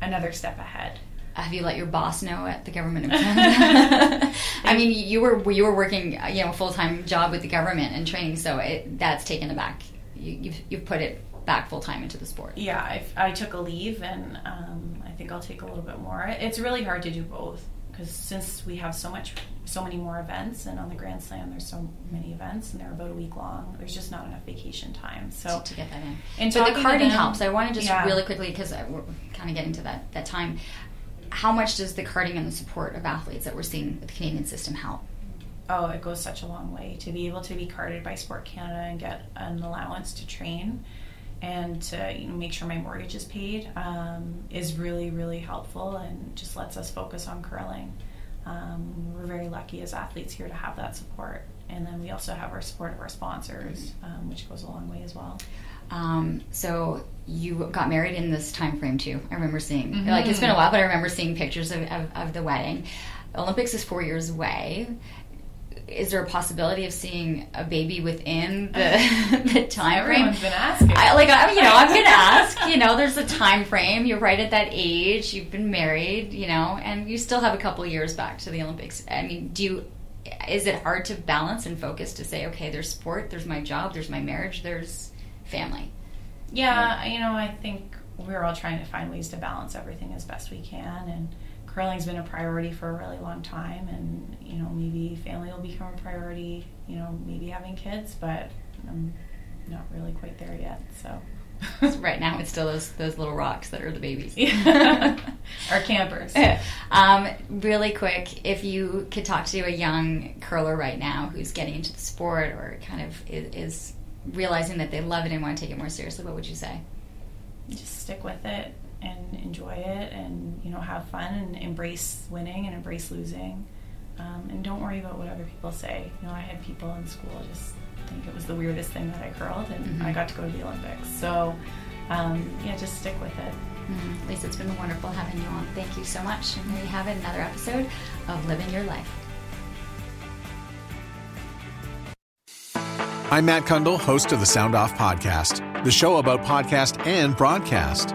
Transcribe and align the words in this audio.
another 0.00 0.32
step 0.32 0.58
ahead. 0.58 0.98
Have 1.32 1.52
you 1.52 1.62
let 1.62 1.76
your 1.76 1.86
boss 1.86 2.22
know 2.22 2.46
at 2.46 2.64
the 2.64 2.70
government 2.70 3.06
of 3.06 3.12
Canada? 3.20 4.32
I 4.64 4.74
mean, 4.74 4.90
you 4.90 5.20
were 5.20 5.52
you 5.52 5.64
were 5.64 5.74
working, 5.74 6.12
you 6.12 6.44
know, 6.44 6.50
a 6.50 6.52
full 6.54 6.72
time 6.72 7.04
job 7.04 7.30
with 7.30 7.42
the 7.42 7.48
government 7.48 7.92
and 7.92 8.06
training, 8.06 8.36
so 8.36 8.56
it, 8.56 8.98
that's 8.98 9.22
taken 9.22 9.50
it 9.50 9.54
back. 9.54 9.82
You, 10.14 10.32
you've 10.32 10.60
you've 10.70 10.84
put 10.86 11.02
it 11.02 11.22
back 11.44 11.68
full 11.68 11.80
time 11.80 12.02
into 12.02 12.16
the 12.16 12.24
sport. 12.24 12.56
Yeah, 12.56 12.80
I, 12.80 13.04
I 13.18 13.32
took 13.32 13.52
a 13.52 13.58
leave, 13.58 14.02
and 14.02 14.40
um, 14.46 15.02
I 15.04 15.10
think 15.10 15.30
I'll 15.30 15.40
take 15.40 15.60
a 15.60 15.66
little 15.66 15.82
bit 15.82 15.98
more. 15.98 16.24
It's 16.26 16.58
really 16.58 16.82
hard 16.82 17.02
to 17.02 17.10
do 17.10 17.20
both 17.20 17.62
because 17.96 18.10
since 18.10 18.66
we 18.66 18.76
have 18.76 18.94
so 18.94 19.10
much 19.10 19.34
so 19.64 19.82
many 19.82 19.96
more 19.96 20.20
events 20.20 20.66
and 20.66 20.78
on 20.78 20.88
the 20.88 20.94
grand 20.94 21.22
slam 21.22 21.50
there's 21.50 21.66
so 21.66 21.88
many 22.10 22.32
events 22.32 22.72
and 22.72 22.80
they're 22.80 22.92
about 22.92 23.10
a 23.10 23.14
week 23.14 23.34
long 23.36 23.74
there's 23.78 23.94
just 23.94 24.10
not 24.10 24.26
enough 24.26 24.44
vacation 24.44 24.92
time 24.92 25.30
so. 25.30 25.60
To, 25.64 25.74
get 25.74 25.90
that 25.90 26.02
in. 26.02 26.16
And 26.38 26.52
so 26.52 26.64
the 26.64 26.80
carding 26.80 27.10
helps. 27.10 27.40
I 27.40 27.48
want 27.48 27.68
to 27.68 27.74
just 27.74 27.86
yeah. 27.86 28.04
really 28.04 28.22
quickly 28.22 28.50
because 28.50 28.72
we're 28.88 29.02
kind 29.32 29.50
of 29.50 29.56
getting 29.56 29.72
to 29.72 29.82
that 29.82 30.12
that 30.12 30.26
time. 30.26 30.58
How 31.30 31.50
much 31.52 31.76
does 31.76 31.94
the 31.94 32.04
carding 32.04 32.36
and 32.36 32.46
the 32.46 32.52
support 32.52 32.94
of 32.94 33.04
athletes 33.04 33.44
that 33.44 33.56
we're 33.56 33.62
seeing 33.62 33.98
with 33.98 34.08
the 34.08 34.14
canadian 34.14 34.44
system 34.44 34.74
help? 34.74 35.02
Oh 35.68 35.88
it 35.88 36.02
goes 36.02 36.20
such 36.20 36.42
a 36.42 36.46
long 36.46 36.72
way. 36.72 36.96
To 37.00 37.12
be 37.12 37.26
able 37.26 37.40
to 37.42 37.54
be 37.54 37.66
carded 37.66 38.04
by 38.04 38.14
sport 38.14 38.44
canada 38.44 38.80
and 38.80 39.00
get 39.00 39.22
an 39.36 39.62
allowance 39.62 40.12
to 40.14 40.26
train 40.26 40.84
and 41.42 41.82
to 41.82 42.14
you 42.16 42.28
know, 42.28 42.34
make 42.34 42.52
sure 42.52 42.66
my 42.66 42.78
mortgage 42.78 43.14
is 43.14 43.24
paid 43.24 43.70
um, 43.76 44.44
is 44.50 44.74
really 44.78 45.10
really 45.10 45.38
helpful 45.38 45.96
and 45.96 46.34
just 46.36 46.56
lets 46.56 46.76
us 46.76 46.90
focus 46.90 47.28
on 47.28 47.42
curling. 47.42 47.92
Um, 48.44 49.12
we're 49.14 49.26
very 49.26 49.48
lucky 49.48 49.82
as 49.82 49.92
athletes 49.92 50.32
here 50.32 50.46
to 50.46 50.54
have 50.54 50.76
that 50.76 50.94
support. 50.94 51.42
And 51.68 51.84
then 51.84 52.00
we 52.00 52.10
also 52.10 52.32
have 52.32 52.52
our 52.52 52.60
support 52.60 52.92
of 52.92 53.00
our 53.00 53.08
sponsors 53.08 53.92
um, 54.02 54.28
which 54.30 54.48
goes 54.48 54.62
a 54.62 54.66
long 54.66 54.88
way 54.88 55.02
as 55.02 55.14
well. 55.14 55.40
Um, 55.90 56.42
so 56.52 57.04
you 57.26 57.68
got 57.72 57.88
married 57.88 58.14
in 58.14 58.30
this 58.30 58.52
time 58.52 58.78
frame 58.78 58.98
too 58.98 59.20
i 59.30 59.34
remember 59.34 59.60
seeing. 59.60 59.92
Mm-hmm. 59.92 60.08
like 60.08 60.26
it's 60.26 60.40
been 60.40 60.50
a 60.50 60.54
while 60.54 60.70
but 60.70 60.78
i 60.78 60.82
remember 60.82 61.08
seeing 61.08 61.36
pictures 61.36 61.70
of, 61.70 61.82
of, 61.82 62.08
of 62.14 62.32
the 62.32 62.42
wedding. 62.42 62.86
Olympics 63.34 63.74
is 63.74 63.84
four 63.84 64.02
years 64.02 64.30
away 64.30 64.88
is 65.88 66.10
there 66.10 66.22
a 66.22 66.26
possibility 66.26 66.84
of 66.84 66.92
seeing 66.92 67.48
a 67.54 67.64
baby 67.64 68.00
within 68.00 68.72
the, 68.72 69.42
the 69.54 69.66
time 69.66 70.04
frame? 70.04 70.28
Everyone's 70.28 70.40
been 70.40 70.52
asking. 70.52 70.92
I, 70.94 71.14
like, 71.14 71.28
I, 71.28 71.52
you 71.52 71.62
know, 71.62 71.72
I'm 71.72 71.88
going 71.88 72.04
to 72.04 72.10
ask. 72.10 72.68
You 72.68 72.76
know, 72.76 72.96
there's 72.96 73.16
a 73.16 73.26
time 73.26 73.64
frame. 73.64 74.06
You're 74.06 74.18
right 74.18 74.38
at 74.40 74.50
that 74.50 74.68
age. 74.70 75.32
You've 75.32 75.50
been 75.50 75.70
married. 75.70 76.32
You 76.32 76.48
know, 76.48 76.78
and 76.82 77.08
you 77.08 77.18
still 77.18 77.40
have 77.40 77.54
a 77.54 77.58
couple 77.58 77.86
years 77.86 78.14
back 78.14 78.38
to 78.38 78.50
the 78.50 78.62
Olympics. 78.62 79.04
I 79.10 79.22
mean, 79.22 79.48
do 79.48 79.62
you? 79.62 79.84
Is 80.48 80.66
it 80.66 80.82
hard 80.82 81.04
to 81.06 81.14
balance 81.14 81.66
and 81.66 81.78
focus 81.78 82.14
to 82.14 82.24
say, 82.24 82.46
okay, 82.46 82.70
there's 82.70 82.90
sport, 82.90 83.30
there's 83.30 83.46
my 83.46 83.62
job, 83.62 83.94
there's 83.94 84.10
my 84.10 84.20
marriage, 84.20 84.64
there's 84.64 85.12
family? 85.44 85.92
Yeah, 86.52 87.04
you 87.04 87.20
know, 87.20 87.32
I 87.32 87.56
think 87.62 87.96
we're 88.18 88.42
all 88.42 88.54
trying 88.54 88.80
to 88.80 88.84
find 88.84 89.10
ways 89.10 89.28
to 89.28 89.36
balance 89.36 89.74
everything 89.74 90.12
as 90.14 90.24
best 90.24 90.50
we 90.50 90.62
can, 90.62 91.08
and 91.08 91.28
curling's 91.76 92.06
been 92.06 92.16
a 92.16 92.22
priority 92.22 92.72
for 92.72 92.88
a 92.88 92.92
really 92.94 93.18
long 93.18 93.42
time 93.42 93.86
and 93.88 94.34
you 94.40 94.56
know 94.56 94.68
maybe 94.70 95.14
family 95.16 95.52
will 95.52 95.60
become 95.60 95.92
a 95.92 95.96
priority 95.98 96.66
you 96.88 96.96
know 96.96 97.16
maybe 97.26 97.48
having 97.48 97.76
kids 97.76 98.14
but 98.14 98.50
i'm 98.88 99.12
not 99.68 99.82
really 99.94 100.12
quite 100.12 100.38
there 100.38 100.56
yet 100.58 100.80
so. 101.02 101.20
Right 102.00 102.20
now 102.20 102.38
it's 102.38 102.50
still 102.50 102.66
those 102.66 102.92
those 102.92 103.16
little 103.16 103.34
rocks 103.34 103.70
that 103.70 103.82
are 103.82 103.90
the 103.90 103.98
babies. 103.98 104.36
Our 105.70 105.80
campers. 105.80 106.34
Um, 106.90 107.28
really 107.48 107.92
quick 107.92 108.46
if 108.46 108.62
you 108.62 109.08
could 109.10 109.24
talk 109.24 109.46
to 109.46 109.60
a 109.60 109.70
young 109.70 110.34
curler 110.40 110.76
right 110.76 110.98
now 110.98 111.30
who's 111.34 111.52
getting 111.52 111.74
into 111.74 111.92
the 111.92 111.98
sport 111.98 112.50
or 112.50 112.78
kind 112.86 113.02
of 113.02 113.30
is, 113.30 113.54
is 113.54 113.92
realizing 114.32 114.78
that 114.78 114.90
they 114.90 115.00
love 115.00 115.24
it 115.24 115.32
and 115.32 115.42
want 115.42 115.56
to 115.58 115.64
take 115.64 115.72
it 115.72 115.78
more 115.78 115.88
seriously 115.88 116.24
what 116.24 116.34
would 116.34 116.46
you 116.46 116.54
say? 116.54 116.80
Just 117.70 118.02
stick 118.02 118.22
with 118.22 118.44
it 118.44 118.72
and 119.02 119.34
enjoy 119.42 119.72
it 119.72 120.12
and 120.12 120.60
you 120.64 120.70
know 120.70 120.80
have 120.80 121.08
fun 121.08 121.32
and 121.34 121.56
embrace 121.56 122.26
winning 122.30 122.66
and 122.66 122.74
embrace 122.74 123.10
losing. 123.10 123.66
Um, 124.18 124.48
and 124.48 124.64
don't 124.64 124.80
worry 124.80 124.98
about 124.98 125.18
what 125.18 125.28
other 125.28 125.44
people 125.44 125.72
say. 125.72 126.10
You 126.20 126.28
know 126.28 126.34
i 126.34 126.40
had 126.40 126.62
people 126.62 126.92
in 126.94 127.06
school 127.06 127.42
just 127.48 127.74
think 128.08 128.26
it 128.26 128.34
was 128.34 128.46
the 128.46 128.54
weirdest 128.54 128.90
thing 128.92 129.10
that 129.10 129.20
i 129.20 129.30
curled 129.30 129.68
and 129.70 129.84
mm-hmm. 129.84 130.06
i 130.06 130.12
got 130.12 130.28
to 130.28 130.34
go 130.34 130.44
to 130.44 130.50
the 130.56 130.64
olympics. 130.64 131.08
So 131.08 131.54
um, 132.10 132.50
yeah 132.64 132.76
just 132.76 133.00
stick 133.00 133.20
with 133.20 133.36
it. 133.38 133.52
Mm-hmm. 133.90 134.28
lisa 134.28 134.46
it's 134.46 134.56
been 134.56 134.76
wonderful 134.76 135.10
having 135.10 135.40
you 135.40 135.48
on. 135.48 135.66
Thank 135.74 135.96
you 135.96 136.04
so 136.04 136.22
much. 136.22 136.56
And 136.56 136.70
there 136.74 136.80
you 136.80 136.88
have 136.88 137.06
it 137.06 137.16
another 137.18 137.40
episode 137.40 137.86
of 138.28 138.46
living 138.48 138.68
your 138.70 138.84
life. 138.84 139.08
I'm 143.28 143.46
Matt 143.46 143.64
Cundill, 143.64 143.98
host 143.98 144.30
of 144.30 144.38
the 144.38 144.46
Sound 144.46 144.76
Off 144.76 144.94
Podcast, 144.94 145.84
the 145.84 145.90
show 145.90 146.18
about 146.18 146.44
podcast 146.44 147.04
and 147.06 147.36
broadcast. 147.36 148.14